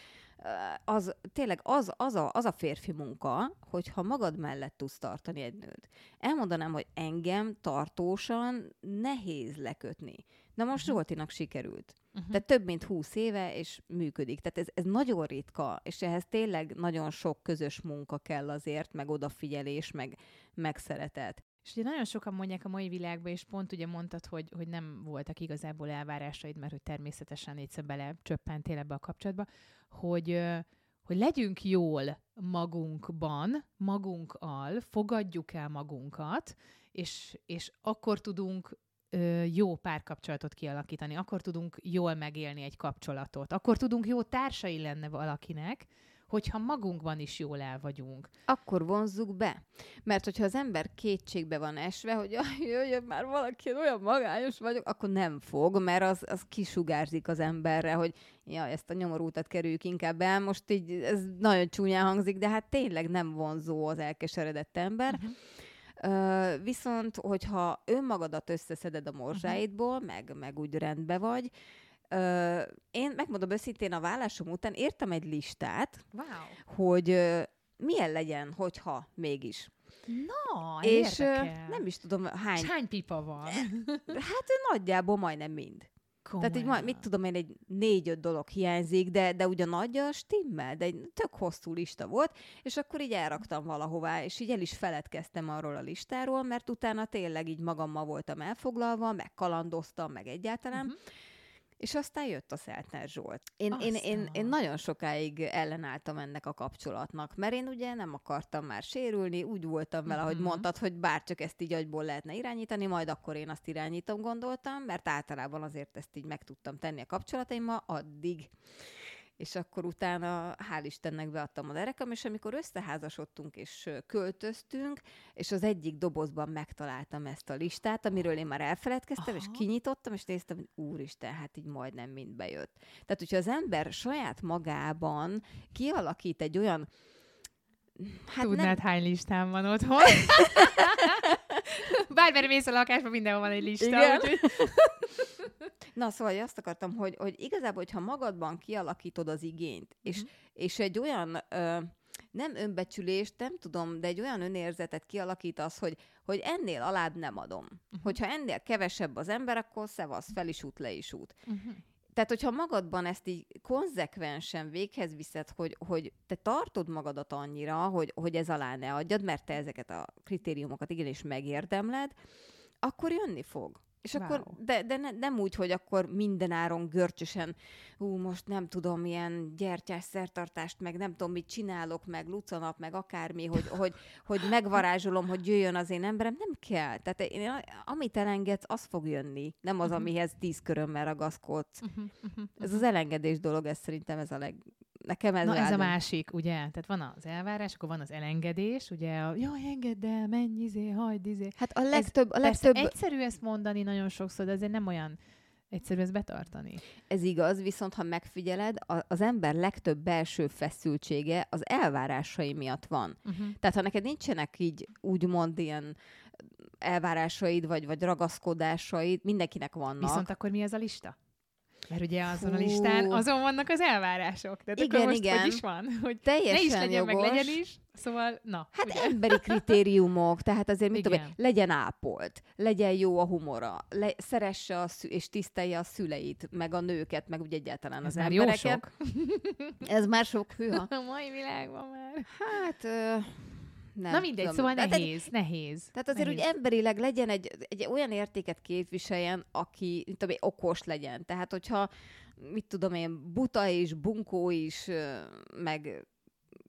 [0.85, 5.55] az tényleg az, az, a, az a férfi munka, hogyha magad mellett tudsz tartani egy
[5.55, 5.89] nőt.
[6.19, 10.25] Elmondanám, hogy engem tartósan nehéz lekötni.
[10.55, 10.95] Na most Mhm.
[10.95, 11.95] Zsoltinak sikerült.
[12.15, 12.31] Uh-huh.
[12.31, 14.41] Tehát több mint húsz éve, és működik.
[14.41, 19.11] Tehát ez, ez nagyon ritka, és ehhez tényleg nagyon sok közös munka kell azért, meg
[19.11, 20.19] odafigyelés, meg,
[20.55, 21.43] meg szeretet.
[21.65, 25.03] És ugye nagyon sokan mondják a mai világban, és pont ugye mondtad, hogy, hogy nem
[25.03, 29.45] voltak igazából elvárásaid, mert hogy természetesen egyszer bele csöppentél ebbe a kapcsolatba,
[29.95, 30.41] hogy,
[31.03, 36.55] hogy legyünk jól magunkban, magunkkal, fogadjuk el magunkat,
[36.93, 38.79] és, és akkor tudunk
[39.53, 45.87] jó párkapcsolatot kialakítani, akkor tudunk jól megélni egy kapcsolatot, akkor tudunk jó társai lenne valakinek,
[46.27, 48.29] hogyha magunkban is jól el vagyunk.
[48.45, 49.63] Akkor vonzzuk be.
[50.05, 54.89] Mert hogyha az ember kétségbe van esve, hogy "Jaj, jöjjön már valaki, olyan magányos vagyok,
[54.89, 59.85] akkor nem fog, mert az, az kisugárzik az emberre, hogy ja, ezt a nyomorútat kerüljük
[59.85, 60.41] inkább el.
[60.41, 65.15] Most így ez nagyon csúnyán hangzik, de hát tényleg nem vonzó az elkeseredett ember.
[65.15, 65.31] Uh-huh.
[66.03, 71.51] Ö, viszont, hogyha önmagadat összeszeded a morzsáidból, meg, meg úgy rendbe vagy,
[72.09, 76.27] ö, én megmondom őszintén, a vállásom után írtam egy listát, Wow.
[76.77, 77.43] hogy ö,
[77.77, 79.71] milyen legyen, hogyha mégis.
[80.07, 81.69] Na, És érdekel.
[81.69, 83.47] nem is tudom hány, És hány pipa van?
[84.31, 85.89] hát nagyjából majdnem mind.
[86.31, 86.85] Tehát így majd, Komolyan.
[86.85, 91.11] mit tudom én, egy négy-öt dolog hiányzik, de, de ugye a nagyja stimmel, de egy
[91.15, 95.77] tök hosszú lista volt, és akkor így elraktam valahová, és így el is feledkeztem arról
[95.77, 100.95] a listáról, mert utána tényleg így magammal voltam elfoglalva, meg kalandoztam, meg egyáltalán, Mhm.
[101.85, 103.43] És aztán jött a Szeltner Zsolt.
[103.57, 108.65] Én, én, én, én nagyon sokáig ellenálltam ennek a kapcsolatnak, mert én ugye nem akartam
[108.65, 110.45] már sérülni, úgy voltam vele, hogy Mhm.
[110.45, 115.09] mondtad, hogy bárcsak ezt így agyból lehetne irányítani, majd akkor én azt irányítom, gondoltam, mert
[115.09, 118.49] általában azért ezt így meg tudtam tenni a kapcsolataimmal, addig.
[119.37, 125.01] És akkor utána, hál' Istennek beadtam a derekam, és amikor összeházasodtunk és költöztünk,
[125.35, 129.53] és az egyik dobozban megtaláltam ezt a listát, amiről én már elfeledkeztem, és Aha.
[129.53, 132.77] kinyitottam, és néztem, hogy úristen, hát így majdnem mind bejött.
[132.79, 135.43] Tehát, hogyha az ember saját magában
[135.73, 136.89] kialakít egy olyan
[138.27, 139.99] Hát Tudnád, nem, hány listám van otthon?
[142.15, 143.87] Bármire mész a lakásba, mindenhol van egy lista.
[143.87, 144.21] Igen.
[144.21, 144.41] Úgyhogy...
[145.95, 150.31] Na, szóval azt akartam, hogy, hogy igazából, hogyha magadban kialakítod az igényt, és, Mhm.
[150.53, 151.79] és egy olyan, ö,
[152.31, 157.65] nem önbecsülést, nem tudom, de egy olyan önérzetet kialakítasz, hogy, hogy ennél alább nem adom.
[157.65, 158.03] Mhm.
[158.03, 161.35] Hogyha ennél kevesebb az ember, akkor szevasz, fel is út, le is út.
[161.47, 161.73] Uh-huh.
[162.15, 168.13] Tehát, hogyha magadban ezt így konzekvensen véghez viszed, hogy, hogy te tartod magadat annyira, hogy,
[168.15, 172.13] hogy ez alá ne adjad, mert te ezeket a kritériumokat igenis megérdemled,
[172.79, 173.81] akkor jönni fog.
[174.05, 174.23] És Wow.
[174.23, 177.57] akkor, de, de ne, nem úgy, hogy akkor mindenáron görcsösen,
[177.99, 182.95] ú, most nem tudom, milyen gyertyás szertartást, meg nem tudom, mit csinálok, meg lucanap, meg
[182.95, 183.95] akármi, hogy, hogy,
[184.27, 186.37] hogy megvarázsolom, hogy jöjjön az én emberem.
[186.39, 186.99] Nem kell.
[186.99, 187.51] Tehát én,
[187.85, 189.55] amit elengedsz, az fog jönni.
[189.61, 189.99] Nem az, Mhm.
[189.99, 191.81] amihez tíz körömmel ragaszkodsz.
[191.81, 194.55] Uh-huh, uh-huh, Ez az elengedés dolog, ez szerintem ez a leg...
[195.07, 196.53] Nekem ez Na ez a másik, ugye?
[196.53, 199.21] Tehát van az elvárás, akkor van az elengedés, ugye?
[199.21, 201.49] A, Jaj, engedd el, menj, izé, hagyd, izé.
[201.57, 205.19] Hát a legtöbb, a Persze legtöbb egyszerű ezt mondani nagyon sokszor, de azért nem olyan
[205.69, 206.75] egyszerű ezt betartani.
[207.07, 213.17] Ez igaz, viszont ha megfigyeled, a- az ember legtöbb belső feszültsége az elvárásai miatt van.
[213.25, 213.47] Uh-huh.
[213.61, 215.97] Tehát ha neked nincsenek így úgymond ilyen
[216.79, 220.01] elvárásaid, vagy, vagy ragaszkodásaid, mindenkinek vannak.
[220.01, 221.17] Viszont akkor mi ez a lista?
[221.89, 224.63] Mert ugye azon a listán azon vannak az elvárások.
[224.65, 225.39] Tehát Igen, akkor most igen.
[225.39, 225.87] hogy is van?
[226.03, 227.15] Hogy Teljesen ne is legyen, jogos.
[227.23, 227.79] meg legyen is.
[227.93, 228.69] Szóval, na.
[228.73, 229.03] Hát ugye?
[229.03, 231.33] emberi kritériumok, tehát azért mit tudom, Igen.
[231.37, 236.75] legyen ápolt, legyen jó a humora, le, szeresse a szü- és tisztelje a szüleit, meg
[236.75, 238.61] a nőket, meg úgy egyáltalán ez az már jó embereket.
[238.71, 238.93] sok.
[239.89, 240.87] Ez már sok hűha.
[240.91, 242.25] A mai világban már.
[242.39, 243.17] Hát, ö,
[243.95, 244.55] nem Na mindegy, tudom.
[244.55, 245.89] szóval Tehát egy- nehéz, nehéz.
[245.93, 246.41] Tehát azért nehéz.
[246.43, 251.25] úgy emberileg legyen egy, egy olyan értéket képviseljen, aki, mint tudom, én, okos legyen.
[251.27, 251.89] Tehát, hogyha,
[252.53, 254.91] mit tudom én, buta is, bunkó is,
[255.57, 256.05] meg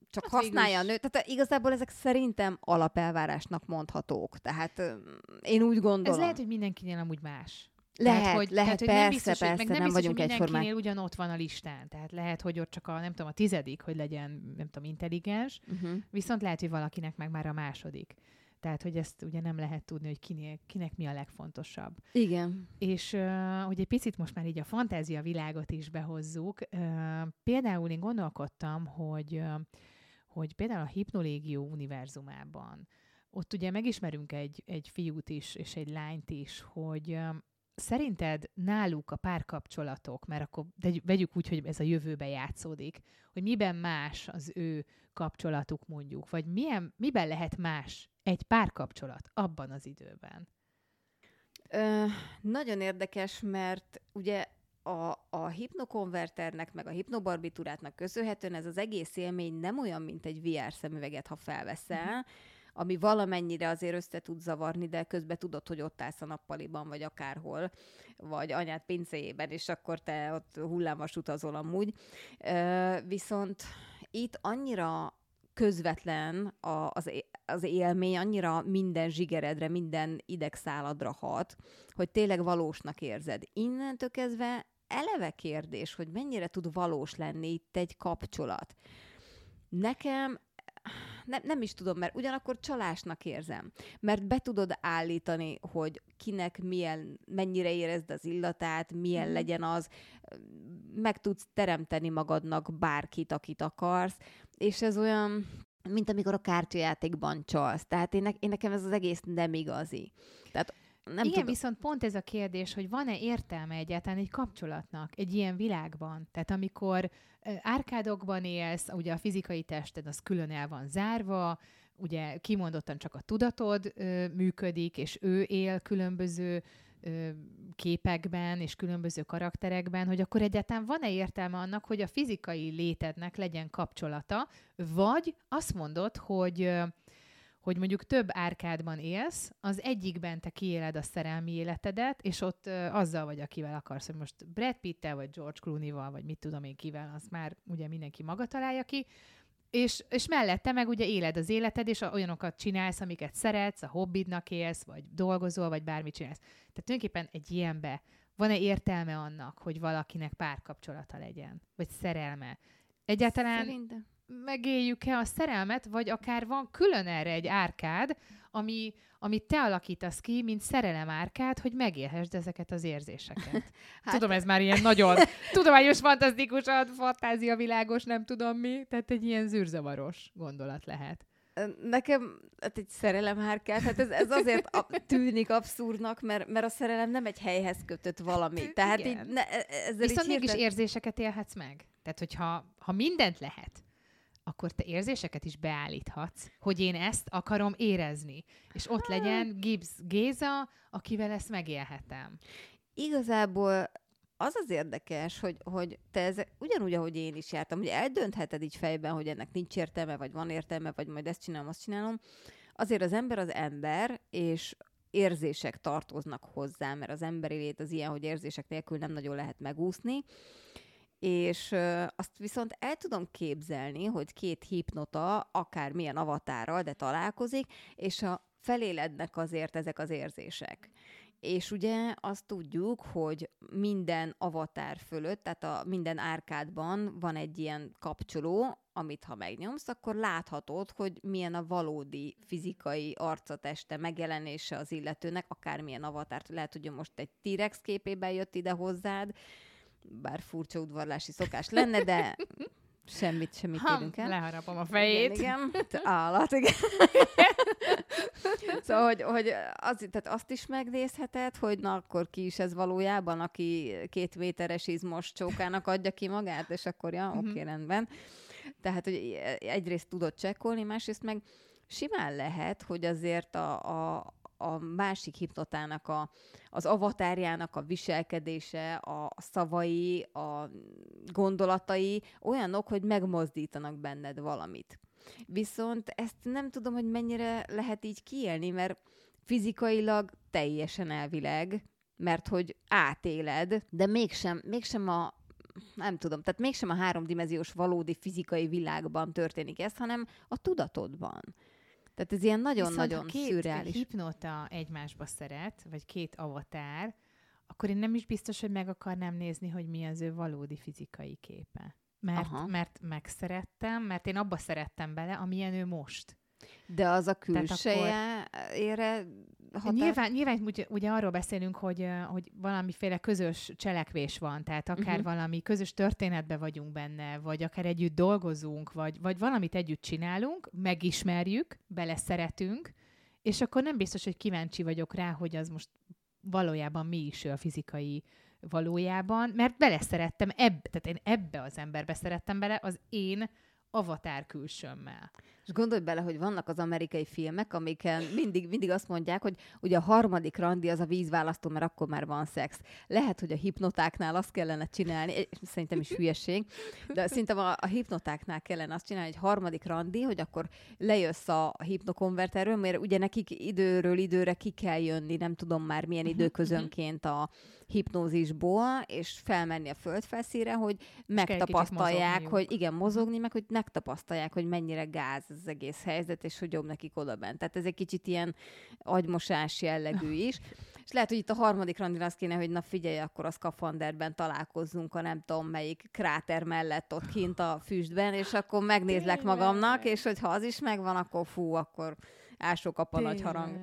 [0.10, 1.10] csak Hát használja a nőt.
[1.12, 4.38] Tehát igazából ezek szerintem alapelvárásnak mondhatók.
[4.38, 4.82] Tehát
[5.42, 6.12] én úgy gondolom.
[6.14, 7.70] Ez lehet, hogy mindenkinél amúgy más.
[7.98, 10.02] Lehet, tehát, hogy, lehet, tehát, hogy persze, nem biztos, persze, hogy, meg nem, nem, biztos,
[10.02, 10.62] vagyunk hogy egyformák.
[10.62, 11.88] mindenkinél ugyanott van a listán.
[11.88, 15.60] Tehát lehet, hogy ott csak a, nem tudom, a tizedik, hogy legyen, nem tudom, intelligens,
[15.72, 16.02] Uh-huh.
[16.10, 18.14] viszont lehet, hogy valakinek meg már a második.
[18.60, 21.98] Tehát, hogy ezt ugye nem lehet tudni, hogy kinél, kinek mi a legfontosabb.
[22.12, 22.68] Igen.
[22.78, 26.80] És uh, hogy egy picit most már így a fantázia világot is behozzuk, uh,
[27.44, 29.54] például én gondolkodtam, hogy, uh,
[30.28, 32.88] hogy például a Hipnolégió univerzumában,
[33.30, 37.18] ott ugye megismerünk egy, egy fiút is, és egy lányt is, hogy
[37.76, 43.00] szerinted náluk a párkapcsolatok, mert akkor vegy- vegyük úgy, hogy ez a jövőbe játszódik,
[43.34, 49.72] hogy miben más az ő kapcsolatuk mondjuk, vagy milyen, miben lehet más egy párkapcsolat abban
[49.72, 50.48] az időben?
[51.70, 52.06] Ö,
[52.42, 54.46] nagyon érdekes, mert ugye
[54.84, 60.42] a, a hipnokonverternek, meg a hipnobarbitúrátnak köszönhetően ez az egész élmény nem olyan, mint egy
[60.42, 62.26] VR szemüveget, ha felveszel,
[62.78, 67.04] ami valamennyire azért össze tud zavarni, de közben tudod, hogy ott állsz a nappaliban, vagy
[67.04, 67.72] akárhol,
[68.18, 71.94] vagy anyád pincéjében, és akkor te ott hullámos utazol amúgy.
[73.06, 73.64] Viszont
[74.12, 75.18] itt annyira
[75.54, 77.12] közvetlen a, az,
[77.46, 81.56] az élmény, annyira minden zsigeredre, minden idegszáladra hat,
[81.92, 83.44] hogy tényleg valósnak érzed.
[83.54, 88.76] Innentől kezdve eleve kérdés, hogy mennyire tud valós lenni itt egy kapcsolat.
[89.70, 90.40] Nekem
[91.26, 93.72] nem, nem is tudom, mert ugyanakkor csalásnak érzem.
[94.00, 99.34] Mert be tudod állítani, hogy kinek milyen, mennyire érezd az illatát, milyen Mhm.
[99.34, 99.88] legyen az,
[100.96, 104.18] meg tudsz teremteni magadnak bárkit, akit akarsz,
[104.58, 105.48] és ez olyan,
[105.90, 107.86] mint amikor a kártyajátékban csalsz.
[107.88, 110.12] Tehát én, ne- én nekem ez az egész nem igazi.
[110.52, 110.74] Tehát
[111.06, 111.46] nem Igen, tudom.
[111.46, 116.28] viszont pont ez a kérdés, hogy van-e értelme egyáltalán egy kapcsolatnak egy ilyen világban?
[116.32, 117.10] Tehát amikor
[117.62, 121.60] árkádokban élsz, ugye a fizikai tested az külön el van zárva,
[121.98, 126.64] ugye kimondottan csak a tudatod ö, működik, és ő él különböző
[127.02, 127.30] ö,
[127.76, 133.70] képekben és különböző karakterekben, hogy akkor egyáltalán van-e értelme annak, hogy a fizikai létednek legyen
[133.70, 136.84] kapcsolata, vagy azt mondod, hogy ö,
[137.66, 142.72] hogy mondjuk több árkádban élsz, az egyikben te kiéled a szerelmi életedet, és ott ö,
[142.72, 146.76] azzal vagy, akivel akarsz, hogy most Brad Pitt-tel, vagy George Clooney-val, vagy mit tudom én
[146.76, 149.06] kivel, azt már ugye mindenki maga találja ki,
[149.70, 154.52] és, és mellette meg ugye éled az életed, és olyanokat csinálsz, amiket szeretsz, a hobbidnak
[154.52, 156.40] élsz, vagy dolgozol, vagy bármit csinálsz.
[156.40, 158.02] Tehát tulajdonképpen egy ilyenbe
[158.36, 162.58] van-e értelme annak, hogy valakinek párkapcsolata legyen, vagy szerelme?
[163.06, 164.06] Egyáltalán Szerintem.
[164.28, 168.18] Megéljük-e a szerelmet, vagy akár van külön erre egy árkád,
[168.52, 173.44] ami, amit te alakítasz ki, mint szerelem árkád, hogy megélhessd ezeket az érzéseket.
[173.44, 173.72] Hát-
[174.04, 175.16] hát, tudom, ez már ilyen nagyon
[175.52, 181.26] tudományos, fantasztikusan, fantáziavilágos, nem tudom mi, tehát egy ilyen zűrzavaros gondolat lehet.
[181.82, 187.10] Nekem hát egy szerelemhárkát, hát ez, ez azért a, tűnik abszurdnak, mert, mert a szerelem
[187.10, 188.74] nem egy helyhez kötött valami.
[188.74, 189.12] Tehát Igen.
[189.12, 191.86] így ne, e- ezzel Viszont így mégis hirdet- érzéseket élhetsz meg.
[192.04, 193.84] Tehát, hogyha ha mindent lehet,
[194.48, 198.44] akkor te érzéseket is beállíthatsz, hogy én ezt akarom érezni.
[198.74, 202.38] És ott legyen Gibbs Géza, akivel ezt megélhetem.
[202.94, 203.92] Igazából
[204.38, 208.76] az az érdekes, hogy, hogy te ez ugyanúgy, ahogy én is jártam, hogy eldöntheted így
[208.76, 212.20] fejben, hogy ennek nincs értelme, vagy van értelme, vagy majd ezt csinálom, azt csinálom.
[212.74, 214.76] Azért az ember az ember, és
[215.10, 219.60] érzések tartoznak hozzá, mert az emberi lét az ilyen, hogy érzések nélkül nem nagyon lehet
[219.60, 220.24] megúszni.
[221.26, 221.76] És
[222.16, 228.46] azt viszont el tudom képzelni, hogy két hipnota, akár milyen avatárral, de találkozik, és a
[228.60, 230.90] felélednek azért ezek az érzések.
[231.40, 237.96] És ugye azt tudjuk, hogy minden avatár fölött, tehát a minden árkádban van egy ilyen
[238.00, 245.46] kapcsoló, amit ha megnyomsz, akkor láthatod, hogy milyen a valódi fizikai arcateste megjelenése az illetőnek,
[245.48, 246.48] akármilyen avatárt.
[246.48, 249.32] Lehet, hogy most egy T-rex képében jött ide hozzád,
[250.10, 252.36] bár furcsa udvarlási szokás lenne, de
[253.06, 254.28] semmit, semmit Ha, érünk el.
[254.28, 255.38] leharapom a fejét.
[255.38, 255.86] Igen, igen.
[255.88, 256.74] Te Állat, igen.
[258.86, 263.40] szóval, hogy, hogy az, tehát azt is megnézheted, hogy na akkor ki is ez valójában,
[263.40, 268.08] aki két méteres izmos csókának adja ki magát, és akkor ja, oké, okay, rendben.
[268.82, 271.42] Tehát, hogy egyrészt tudod csekkolni, másrészt meg
[271.88, 276.30] simán lehet, hogy azért a, a, a másik hipnotának, a,
[276.70, 280.70] az avatárjának a viselkedése, a, szavai, a
[281.34, 285.00] gondolatai olyanok, hogy megmozdítanak benned valamit.
[285.46, 289.00] Viszont ezt nem tudom, hogy mennyire lehet így kiélni, mert
[289.44, 291.84] fizikailag teljesen elvileg,
[292.16, 295.34] mert hogy átéled, de mégsem, mégsem a,
[295.96, 301.42] nem tudom, tehát mégsem a háromdimenziós valódi fizikai világban történik ez, hanem a tudatodban.
[302.16, 303.94] Tehát ez ilyen nagyon-nagyon két szürreális.
[303.94, 307.16] hipnota egymásba szeret, vagy két avatár,
[307.68, 311.36] akkor én nem is biztos, hogy meg akarnám nézni, hogy mi az ő valódi fizikai
[311.42, 311.96] képe.
[312.20, 312.66] Mert, Aha.
[312.66, 316.38] mert megszerettem, mert én abba szerettem bele, amilyen ő most.
[316.88, 319.26] De az a Tehát külseje ére
[319.80, 319.94] határ...
[319.94, 325.34] Nyilván, nyilván ugye, ugye arról beszélünk, hogy, hogy valamiféle közös cselekvés van, tehát akár uh-huh.
[325.34, 331.80] valami közös történetbe vagyunk benne, vagy akár együtt dolgozunk, vagy, vagy valamit együtt csinálunk, megismerjük,
[331.88, 332.92] beleszeretünk,
[333.42, 335.90] és akkor nem biztos, hogy kíváncsi vagyok rá, hogy az most
[336.42, 338.24] valójában mi is a fizikai
[338.70, 343.50] valójában, mert beleszerettem ebbe, tehát én ebbe az emberbe szerettem bele, az én
[343.90, 345.32] avatár külsőmmel.
[345.66, 349.98] És gondolj bele, hogy vannak az amerikai filmek, amiken mindig, mindig azt mondják, hogy ugye
[349.98, 352.80] a harmadik randi az a vízválasztó, mert akkor már van szex.
[353.08, 356.66] Lehet, hogy a hipnotáknál azt kellene csinálni, szerintem is hülyeség,
[357.14, 361.76] de szerintem a, a hipnotáknál kellene azt csinálni, hogy harmadik randi, hogy akkor lejössz a
[361.84, 367.50] hipnokonverterről, mert ugye nekik időről időre ki kell jönni, nem tudom már milyen időközönként a
[367.88, 375.04] hipnózisból, és felmenni a földfelszíre, hogy megtapasztalják, hogy igen, mozogni, meg hogy megtapasztalják, hogy mennyire
[375.04, 377.58] gáz ez az egész helyzet, és hogy jobb nekik oda bent.
[377.58, 378.56] Tehát ez egy kicsit ilyen
[378.98, 380.60] agymosás jellegű is.
[381.06, 384.36] És lehet, hogy itt a harmadik randin az kéne, hogy na figyelj, akkor a szkafanderben
[384.36, 389.58] találkozzunk a nem tudom melyik kráter mellett ott kint a füstben, és akkor megnézlek Tényleg.
[389.58, 392.16] magamnak, és hogyha az is megvan, akkor fú, akkor
[392.58, 393.80] ásókap a nagy harang.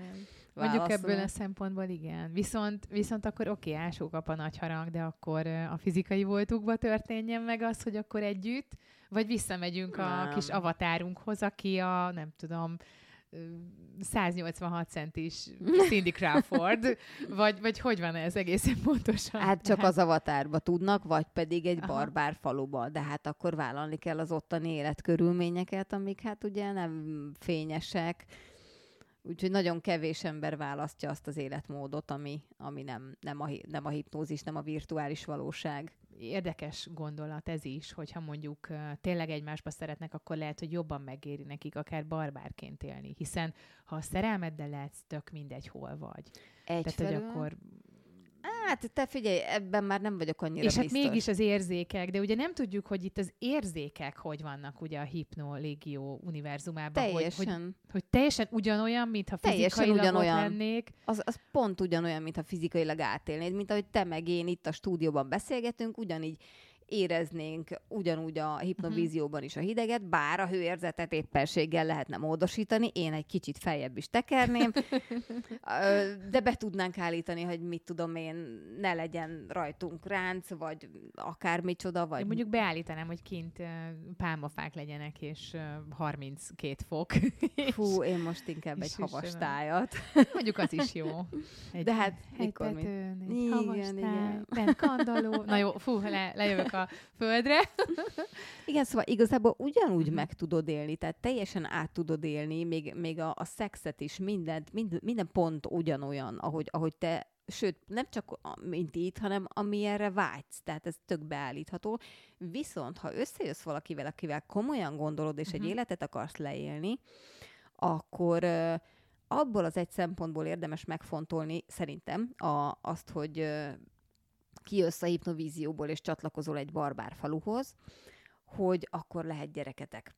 [0.55, 2.33] Mondjuk ebből a szempontból igen.
[2.33, 7.43] Viszont, viszont akkor oké, okay, ásókap a nagy harang, de akkor a fizikai voltukba történjen
[7.43, 8.73] meg az, hogy akkor együtt,
[9.09, 10.35] vagy visszamegyünk a Nem.
[10.35, 12.77] kis avatárunkhoz, aki a, nem tudom,
[13.31, 13.37] ö,
[14.01, 15.49] 186 centis
[15.89, 16.97] Cindy Crawford,
[17.29, 19.41] vagy, vagy hogy van ez egészen pontosan?
[19.41, 21.93] Hát csak az avatárba tudnak, vagy pedig egy Aha.
[21.93, 28.25] barbár faluba, de hát akkor vállalni kell az ottani életkörülményeket, amik hát ugye nem fényesek,
[29.23, 33.89] úgyhogy nagyon kevés ember választja azt az életmódot, ami, ami nem, nem, a, nem a
[33.89, 35.93] hipnózis, nem a virtuális valóság.
[36.19, 38.69] Érdekes gondolat ez is, hogyha mondjuk
[39.01, 43.55] tényleg egymásba szeretnek, akkor lehet, hogy jobban megéri nekik akár barbárként élni, hiszen
[43.85, 46.31] ha a szerelmeddel lehetsz, tök mindegy, hol vagy.
[46.65, 47.57] Tehát, hogy Egyfelől, akkor...
[48.43, 51.03] Hát te figyelj, ebben már nem vagyok annyira És hát biztos.
[51.03, 55.03] mégis az érzékek, de ugye nem tudjuk, hogy itt az érzékek hogy vannak ugye a
[55.03, 57.77] Hipno Légió univerzumában, hogy, hogy, Teljesen.
[57.91, 60.37] hogy teljesen ugyanolyan, mintha Teljesen fizikailag ugyanolyan.
[60.37, 60.91] lennék.
[61.05, 65.29] Az, az pont ugyanolyan, mintha fizikailag átélnéd, mint ahogy te meg én itt a stúdióban
[65.29, 66.37] beszélgetünk, ugyanígy
[66.87, 73.27] éreznénk ugyanúgy a hipnovízióban is a hideget, bár a hőérzetet éppenséggel lehetne módosítani, én egy
[73.27, 74.73] kicsit feljebb is tekerném,
[76.31, 78.37] de be tudnánk állítani, hogy mit tudom én,
[78.81, 82.21] ne legyen rajtunk ránc, vagy akármicsoda, Vagy...
[82.21, 83.63] Én mondjuk beállítanám, hogy kint
[84.17, 85.59] pálmafák legyenek, és ö,
[85.91, 87.13] 32 fok.
[87.77, 89.95] fú, én most inkább egy havas tájat.
[90.33, 91.09] Mondjuk az is jó.
[91.73, 92.75] Egy De hát mikor mi?
[92.75, 95.43] hegytetőn, egy Igen, havas táj, bent kandalló.
[95.43, 96.82] Na jó, fú, le, lejövök a
[97.17, 97.61] földre.
[98.67, 100.15] Igen, szóval igazából ugyanúgy Mhm.
[100.15, 104.73] meg tudod élni, tehát teljesen át tudod élni, még, még a, a szexet is, mindent,
[104.73, 110.61] mind, minden pont ugyanolyan, ahogy, ahogy te, sőt, nem csak mint itt, hanem amilyenre vágysz,
[110.65, 111.99] tehát ez tök beállítható.
[112.39, 115.69] Viszont, ha összejössz valakivel, akivel komolyan gondolod, és egy Mhm.
[115.69, 116.99] életet akarsz leélni,
[117.77, 118.45] akkor,
[119.29, 123.49] abból az egy szempontból érdemes megfontolni, szerintem, a, azt, hogy
[124.63, 127.75] kijössz a hipnovízióból és csatlakozol egy barbár faluhoz,
[128.45, 130.15] hogy akkor lehet gyereketek.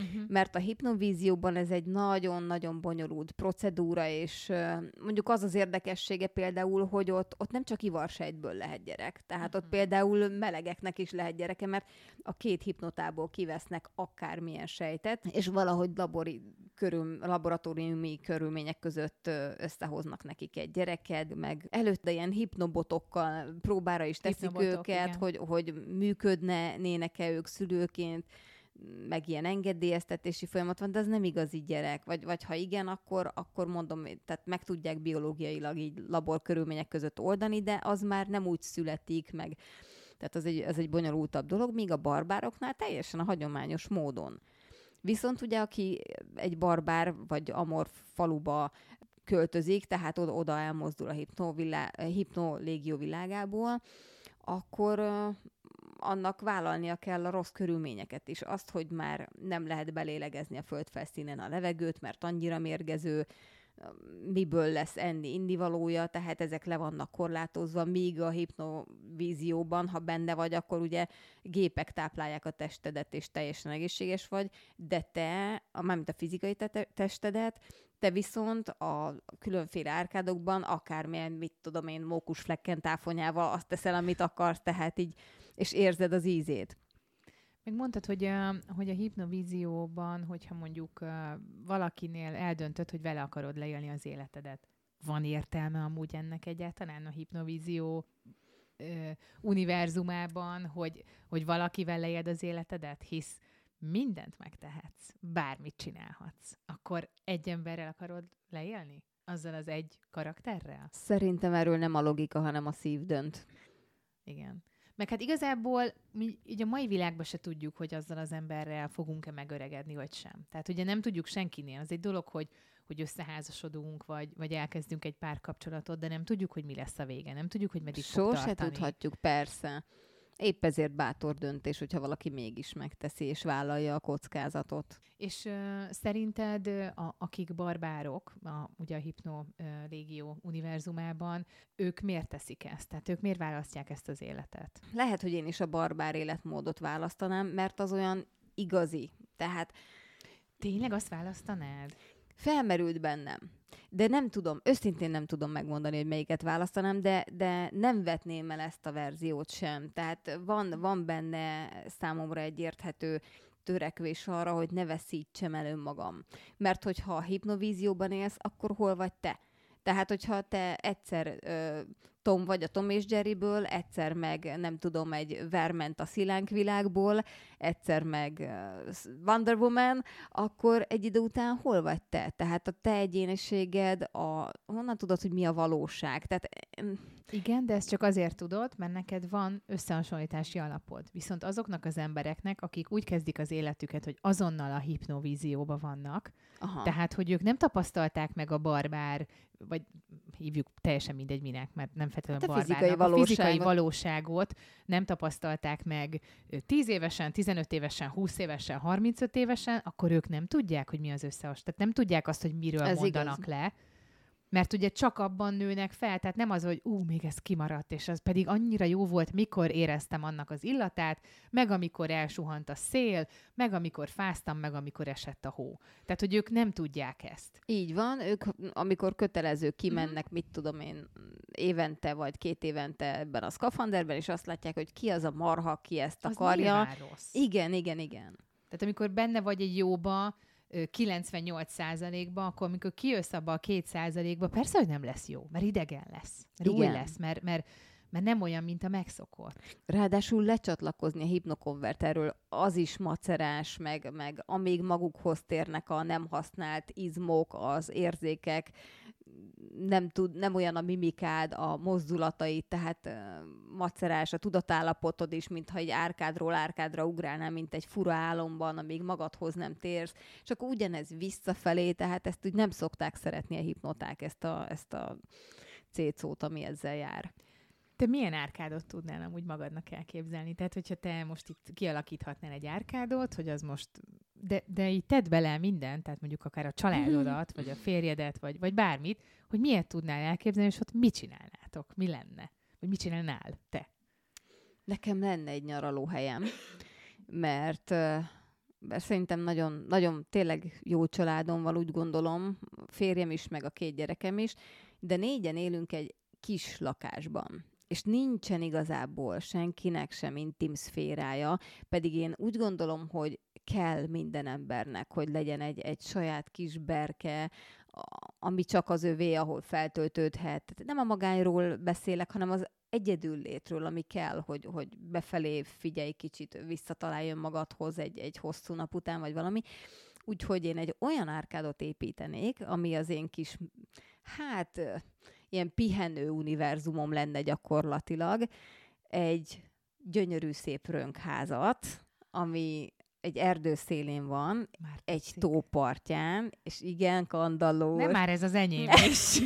[0.00, 0.28] Uh-huh.
[0.28, 4.52] Mert a hipnovízióban ez egy nagyon-nagyon bonyolult procedúra, és
[5.00, 9.22] mondjuk az az érdekessége például, hogy ott, ott nem csak ivarsejtből lehet gyerek.
[9.26, 9.62] Tehát uh-huh.
[9.62, 11.90] ott például melegeknek is lehet gyereke, mert
[12.22, 16.42] a két hipnotából kivesznek akármilyen sejtet, és valahogy labori
[16.74, 24.40] körül, laboratóriumi körülmények között összehoznak nekik egy gyereked, meg előtte ilyen hipnobotokkal próbára is teszik
[24.40, 28.24] Hipnobotok, őket, hogy, hogy működne-nének-e ők szülőként,
[29.08, 32.04] meg ilyen engedélyeztetési folyamat van, de az nem igazi gyerek.
[32.04, 37.20] Vagy, vagy ha igen, akkor, akkor mondom, tehát meg tudják biológiailag így labor körülmények között
[37.20, 39.56] oldani, de az már nem úgy születik, meg
[40.16, 44.40] tehát az egy, az egy bonyolultabb dolog, míg a barbároknál teljesen a hagyományos módon.
[45.00, 46.00] Viszont ugye, aki
[46.34, 48.70] egy barbár vagy amor faluba
[49.24, 53.82] költözik, tehát oda, elmozdul a hipno légió világából,
[54.40, 54.98] akkor
[56.06, 58.42] annak vállalnia kell a rossz körülményeket is.
[58.42, 63.26] Azt, hogy már nem lehet belélegezni a földfelszínen a levegőt, mert annyira mérgező,
[64.32, 70.54] miből lesz enni indivalója, tehát ezek le vannak korlátozva, míg a hipnovízióban, ha benne vagy,
[70.54, 71.06] akkor ugye
[71.42, 77.60] gépek táplálják a testedet, és teljesen egészséges vagy, de te, mármint a fizikai te- testedet,
[77.98, 84.60] te viszont a különféle árkádokban, akármilyen, mit tudom én, mókusflekken táfonyával azt teszel, amit akarsz,
[84.62, 85.14] tehát így
[85.56, 86.76] és érzed az ízét.
[87.62, 91.04] Még mondtad, hogy a, hogy a hipnovízióban, hogyha mondjuk
[91.64, 94.68] valakinél eldöntöd, hogy vele akarod leélni az életedet,
[95.04, 98.06] van értelme amúgy ennek egyáltalán a hipnovízió
[98.76, 103.38] ö, univerzumában, hogy, hogy valakivel leéld az életedet, hisz
[103.78, 109.02] mindent megtehetsz, bármit csinálhatsz, akkor egy emberrel akarod leélni?
[109.24, 110.88] Azzal az egy karakterrel?
[110.92, 113.46] Szerintem erről nem a logika, hanem a szív dönt.
[114.24, 114.64] Igen.
[114.96, 119.30] Meg hát igazából mi így a mai világban se tudjuk, hogy azzal az emberrel fogunk-e
[119.30, 120.46] megöregedni, vagy sem.
[120.50, 121.80] Tehát ugye nem tudjuk senkinél.
[121.80, 122.48] Az egy dolog, hogy,
[122.86, 127.32] hogy összeházasodunk, vagy, vagy elkezdünk egy párkapcsolatot, de nem tudjuk, hogy mi lesz a vége.
[127.32, 128.70] Nem tudjuk, hogy meddig Sose fog tartani.
[128.70, 129.84] tudhatjuk, persze.
[130.36, 135.00] Épp ezért bátor döntés, hogyha valaki mégis megteszi és vállalja a kockázatot.
[135.16, 142.28] És uh, szerinted, a, akik barbárok, a, ugye a Hipno uh, Légió univerzumában, ők miért
[142.28, 142.88] teszik ezt?
[142.88, 144.80] Tehát ők miért választják ezt az életet?
[144.92, 149.10] Lehet, hogy én is a barbár életmódot választanám, mert az olyan igazi.
[149.36, 149.72] Tehát
[150.58, 151.96] Tényleg azt választanád?
[152.36, 153.38] Felmerült bennem.
[153.90, 158.60] De nem tudom, őszintén nem tudom megmondani, hogy melyiket választanám, de, de nem vetném el
[158.60, 159.90] ezt a verziót sem.
[159.92, 163.20] Tehát van, van benne számomra egy érthető
[163.62, 166.24] törekvés arra, hogy ne veszítsem el önmagam.
[166.56, 169.40] Mert hogyha a hipnovízióban élsz, akkor hol vagy te?
[169.82, 171.80] Tehát, hogyha te egyszer ö,
[172.26, 177.24] Tom vagy a Tom és Jerryből, egyszer meg nem tudom, egy Verment a Szilánk világból,
[177.58, 178.50] egyszer meg
[179.26, 182.32] Wonder Woman, akkor egy idő után hol vagy te?
[182.36, 186.26] Tehát a te egyéniséged, a, honnan tudod, hogy mi a valóság?
[186.26, 186.48] Tehát
[187.30, 191.04] igen, de ezt csak azért tudod, mert neked van összehasonlítási alapod.
[191.12, 196.82] Viszont azoknak az embereknek, akik úgy kezdik az életüket, hogy azonnal a hipnovízióba vannak, Aha.
[196.82, 199.26] tehát, hogy ők nem tapasztalták meg a barbár,
[199.58, 199.82] vagy
[200.36, 203.22] hívjuk teljesen mindegy minek, mert nem feltétlenül hát a fizikai, valóságot.
[203.22, 204.54] a fizikai valóságot
[204.84, 206.20] nem tapasztalták meg
[206.66, 211.22] 10 évesen, 15 évesen, 20 évesen, 35 évesen, akkor ők nem tudják, hogy mi az
[211.22, 211.62] összehasonlítás.
[211.62, 213.48] Tehát nem tudják azt, hogy miről Ez mondanak igaz.
[213.48, 213.72] le
[214.56, 218.08] mert ugye csak abban nőnek fel, tehát nem az, hogy ú, még ez kimaradt, és
[218.08, 223.26] az pedig annyira jó volt, mikor éreztem annak az illatát, meg amikor elsuhant a szél,
[223.54, 225.78] meg amikor fáztam, meg amikor esett a hó.
[226.04, 227.60] Tehát, hogy ők nem tudják ezt.
[227.66, 230.32] Így van, ők amikor kötelező kimennek, mm.
[230.32, 231.08] mit tudom én,
[231.52, 235.80] évente vagy két évente ebben a szkafanderben, és azt látják, hogy ki az a marha,
[235.82, 236.88] ki ezt az akarja.
[236.98, 237.34] Rossz.
[237.34, 238.38] Igen, igen, igen.
[238.68, 240.36] Tehát amikor benne vagy egy jóba,
[240.70, 246.46] 98%-ba, akkor amikor kijössz abba a 2%-ba, persze, hogy nem lesz jó, mert idegen lesz,
[246.58, 246.92] mert Igen.
[246.92, 247.68] lesz, mert, mert,
[248.10, 249.60] mert nem olyan, mint a megszokott.
[249.86, 256.90] Ráadásul lecsatlakozni a hipnokonverterről az is macerás, meg, meg amíg magukhoz térnek a nem használt
[256.94, 258.70] izmok, az érzékek,
[259.78, 263.08] nem, tud, nem olyan a mimikád, a mozdulatai, tehát
[263.76, 269.54] macerás, a tudatállapotod is, mintha egy árkádról árkádra ugrálnál, mint egy fura álomban, amíg magadhoz
[269.54, 270.14] nem térsz.
[270.42, 274.92] És akkor ugyanez visszafelé, tehát ezt úgy nem szokták szeretni a hipnoták, ezt a, ezt
[274.92, 275.16] a
[275.90, 277.32] cécót, ami ezzel jár.
[277.96, 280.54] Te milyen árkádot tudnál amúgy magadnak elképzelni?
[280.54, 283.88] Tehát, hogyha te most itt kialakíthatnál egy árkádot, hogy az most
[284.40, 288.58] de, de így tedd bele mindent, tehát mondjuk akár a családodat, vagy a férjedet, vagy,
[288.58, 293.58] vagy bármit, hogy miért tudnál elképzelni, és ott mit csinálnátok, mi lenne, vagy mit csinálnál
[293.68, 293.88] te?
[294.84, 296.44] Nekem lenne egy nyaralóhelyem,
[297.26, 297.94] mert
[298.78, 303.94] mert szerintem nagyon, nagyon tényleg jó családom van, úgy gondolom, férjem is, meg a két
[303.94, 304.54] gyerekem is,
[304.98, 311.58] de négyen élünk egy kis lakásban és nincsen igazából senkinek sem intim szférája,
[311.88, 313.38] pedig én úgy gondolom, hogy
[313.72, 317.50] kell minden embernek, hogy legyen egy, egy saját kis berke,
[318.38, 320.72] ami csak az övé, ahol feltöltődhet.
[320.84, 326.62] Nem a magányról beszélek, hanem az egyedül létről, ami kell, hogy, hogy befelé figyelj kicsit,
[326.66, 329.60] visszataláljon magadhoz egy, egy hosszú nap után, vagy valami.
[330.24, 333.58] Úgyhogy én egy olyan árkádot építenék, ami az én kis,
[334.22, 334.80] hát
[335.48, 338.42] ilyen pihenő univerzumom lenne gyakorlatilag,
[339.02, 339.62] egy
[339.98, 341.86] gyönyörű szép rönkházat,
[342.30, 342.92] ami
[343.26, 348.02] egy erdő szélén van, Már egy tópartján, és igen, kandallós.
[348.02, 349.40] Nem már ez az enyém is.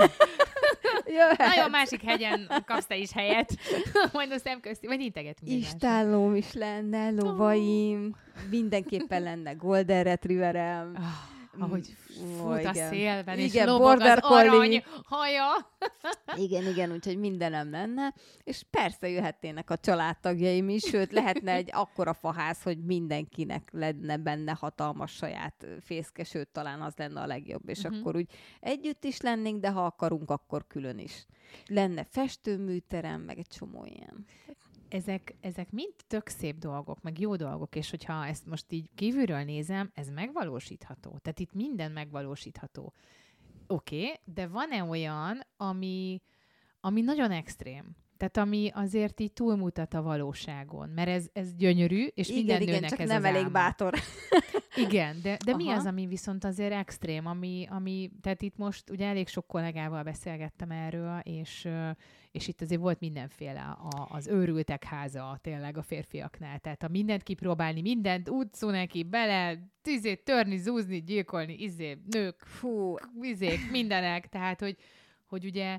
[1.16, 1.38] Jöhet.
[1.38, 3.56] Nagyon másik hegyen kapsz te is helyet.
[4.12, 5.50] Majd a szemközti, vagy integetünk.
[5.50, 8.48] Istállóm is lenne, lovaim, oh.
[8.50, 10.94] mindenképpen lenne Golden Retrieverem.
[10.96, 15.48] Oh ahogy fut Ó, a szélben, igen, és lobog az arany haja.
[16.44, 22.14] igen, igen, úgyhogy mindenem lenne, és persze jöhetnének a családtagjaim is, sőt, lehetne egy akkora
[22.14, 27.78] faház, hogy mindenkinek lenne benne hatalmas saját fészke, sőt, talán az lenne a legjobb, és
[27.78, 27.98] uh-huh.
[27.98, 28.28] akkor úgy
[28.60, 31.26] együtt is lennénk, de ha akarunk, akkor külön is.
[31.66, 34.24] Lenne festőműterem, meg egy csomó ilyen
[34.90, 39.42] ezek, ezek mind tök szép dolgok, meg jó dolgok, és hogyha ezt most így kívülről
[39.42, 41.18] nézem, ez megvalósítható.
[41.22, 42.92] Tehát itt minden megvalósítható.
[43.66, 46.22] Oké, okay, de van-e olyan, ami,
[46.80, 47.96] ami nagyon extrém?
[48.16, 52.74] Tehát ami azért így túlmutat a valóságon, mert ez, ez gyönyörű, és igen, minden igen,
[52.74, 53.50] nőnek csak ez nem az elég álma.
[53.50, 53.94] bátor.
[54.86, 59.06] igen, de, de mi az, ami viszont azért extrém, ami, ami, tehát itt most ugye
[59.06, 61.68] elég sok kollégával beszélgettem erről, és,
[62.32, 66.58] és itt azért volt mindenféle a, az őrültek háza tényleg a férfiaknál.
[66.58, 72.94] Tehát a mindent kipróbálni, mindent utcú neki, bele, izé, törni, zúzni, gyilkolni, izé, nők, fú,
[73.20, 74.28] izék, mindenek.
[74.28, 74.76] Tehát, hogy,
[75.26, 75.78] hogy ugye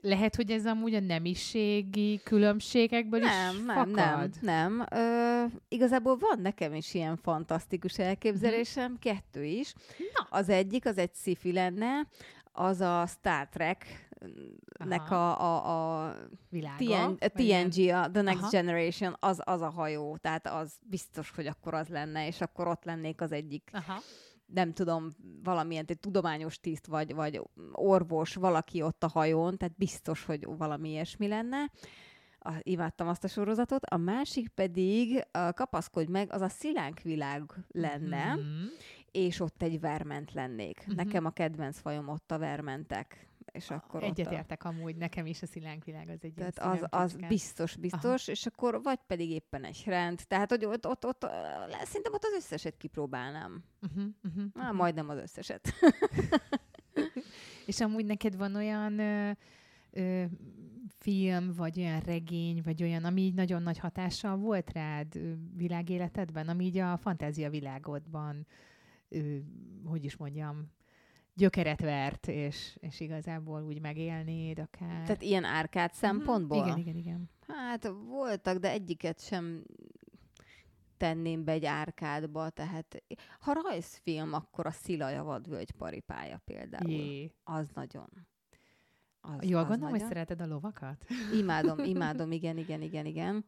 [0.00, 4.30] lehet, hogy ez amúgy a nemiségi különbségekből nem, is nem, fakad?
[4.40, 4.86] Nem, nem.
[4.90, 8.98] Ö, igazából van nekem is ilyen fantasztikus elképzelésem, hmm.
[8.98, 9.72] kettő is.
[9.98, 10.26] Na.
[10.38, 12.06] Az egyik, az egy sci lenne,
[12.52, 14.05] az a Star Trek
[14.84, 16.14] nek a, a, a
[16.48, 18.50] Világa, TN, a TNG, a The Next Aha.
[18.50, 22.84] Generation, az, az a hajó, tehát az biztos, hogy akkor az lenne, és akkor ott
[22.84, 24.00] lennék az egyik Aha
[24.46, 25.10] nem tudom,
[25.42, 30.88] valamilyen egy tudományos tiszt, vagy, vagy orvos, valaki ott a hajón, tehát biztos, hogy valami
[30.88, 31.70] ilyesmi lenne.
[32.38, 33.84] A, imádtam azt a sorozatot.
[33.84, 38.66] A másik pedig, a, kapaszkodj meg, az a szilánk világ lenne, mm-hmm.
[39.10, 40.84] és ott egy verment lennék.
[40.84, 40.96] Mm-hmm.
[40.96, 44.68] Nekem a kedvenc fajom ott a vermentek és akkor Egyetértek a...
[44.68, 48.32] amúgy, nekem is a szilánkvilág az egy Tehát az, az biztos, biztos, Aha.
[48.32, 50.20] és akkor vagy pedig éppen egy rend.
[50.26, 51.26] Tehát, hogy ott, ott, ott,
[51.82, 53.64] szerintem ott az összeset kipróbálnám.
[53.82, 54.76] Uh-huh, uh-huh, uh-huh.
[54.76, 55.72] majdnem az összeset.
[57.66, 59.30] és amúgy neked van olyan ö,
[59.90, 60.24] ö,
[60.98, 65.20] film, vagy olyan regény, vagy olyan, ami így nagyon nagy hatással volt rád
[65.56, 68.46] világéletedben, ami így a fantázia világodban,
[69.08, 69.36] ö,
[69.84, 70.74] hogy is mondjam,
[71.36, 75.02] gyökeret vert, és, és igazából úgy megélnéd akár.
[75.02, 75.98] Tehát ilyen árkád mhm.
[75.98, 76.66] szempontból?
[76.66, 77.30] Igen, igen, igen.
[77.46, 79.64] Hát voltak, de egyiket sem
[80.96, 83.02] tenném be egy árkádba, tehát
[83.40, 86.90] ha rajzfilm, akkor a Szilaja vadvölgy paripája például.
[86.90, 87.32] Jé.
[87.44, 88.08] Az nagyon.
[89.20, 89.90] Az, Jól az gondolom, nagyon.
[89.90, 91.04] hogy szereted a lovakat?
[91.40, 93.44] Imádom, imádom, igen, igen, igen, igen.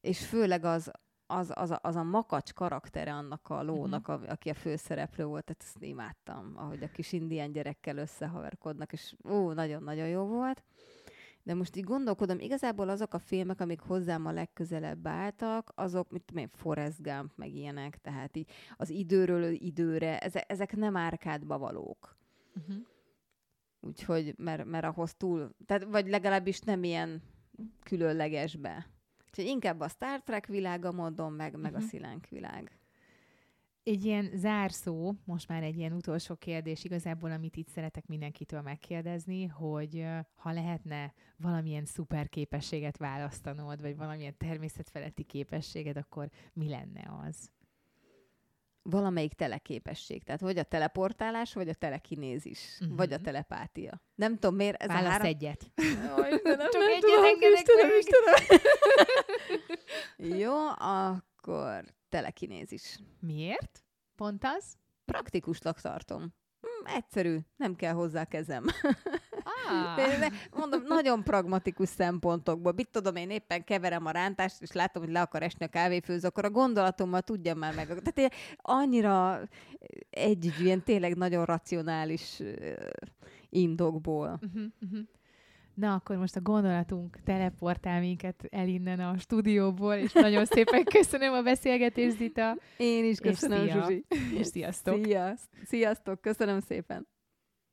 [0.00, 0.90] És főleg az,
[1.26, 4.28] az, az, a, az a makacs karaktere annak a lónak, uh-huh.
[4.28, 9.14] a, aki a főszereplő volt, tehát ezt imádtam, ahogy a kis indián gyerekkel összehaverkodnak, és
[9.28, 10.62] ó, nagyon-nagyon jó volt.
[11.42, 16.22] De most így gondolkodom, igazából azok a filmek, amik hozzám a legközelebb álltak, azok, mit
[16.22, 21.58] tudom én, Forrest Gump, meg ilyenek, tehát így az időről időre, ezek, ezek nem árkádba
[21.58, 22.16] valók.
[22.56, 22.76] Uh-huh.
[23.80, 27.22] Úgyhogy, mert, mert ahhoz túl, tehát vagy legalábbis nem ilyen
[27.82, 28.86] különlegesbe.
[29.38, 31.76] Úgyhogy inkább a Star Trek világa mondom, meg, meg uh-huh.
[31.76, 31.88] a mhm.
[31.88, 32.78] szilánk világ.
[33.82, 39.46] Egy ilyen zárszó, most már egy ilyen utolsó kérdés igazából, amit itt szeretek mindenkitől megkérdezni,
[39.46, 47.50] hogy ha lehetne valamilyen szuper képességet választanod, vagy valamilyen természetfeletti képességed, akkor mi lenne az?
[48.84, 50.22] Valamelyik teleképesség.
[50.22, 52.96] Tehát vagy a teleportálás, vagy a telekinézis, uh-huh.
[52.96, 54.02] vagy a telepátia.
[54.14, 55.26] Nem tudom, miért ez Válasz a három...
[55.26, 55.70] egyet.
[56.06, 57.98] Jó, Istenem, Csak egyet tudom, engedek Istenem, meg.
[60.18, 60.38] Istenem.
[60.38, 62.98] Jó, akkor telekinézis.
[63.20, 63.84] Miért?
[64.16, 64.76] Pont az?
[65.04, 66.34] Praktikusnak tartom.
[66.60, 68.64] Hm, egyszerű, nem kell hozzá kezem.
[69.68, 70.18] Ah.
[70.18, 72.72] De, mondom, nagyon pragmatikus szempontokból.
[72.76, 76.28] Mit tudom, én éppen keverem a rántást, és látom, hogy le akar esni a kávéfőző,
[76.28, 77.86] akkor a gondolatommal tudjam már meg.
[77.86, 79.40] Tehát én annyira
[80.10, 82.42] egy ilyen tényleg nagyon racionális
[83.48, 84.38] indokból.
[84.42, 85.00] Uh-huh, uh-huh.
[85.74, 91.32] Na, akkor most a gondolatunk teleportál minket el innen a stúdióból, és nagyon szépen köszönöm
[91.32, 92.56] a beszélgetést, Zita.
[92.76, 93.80] Én is És köszönöm, szia.
[93.80, 94.04] Zsuzsi.
[94.38, 95.04] És sziasztok!
[95.04, 95.34] Szia.
[95.64, 97.06] Sziasztok, köszönöm szépen.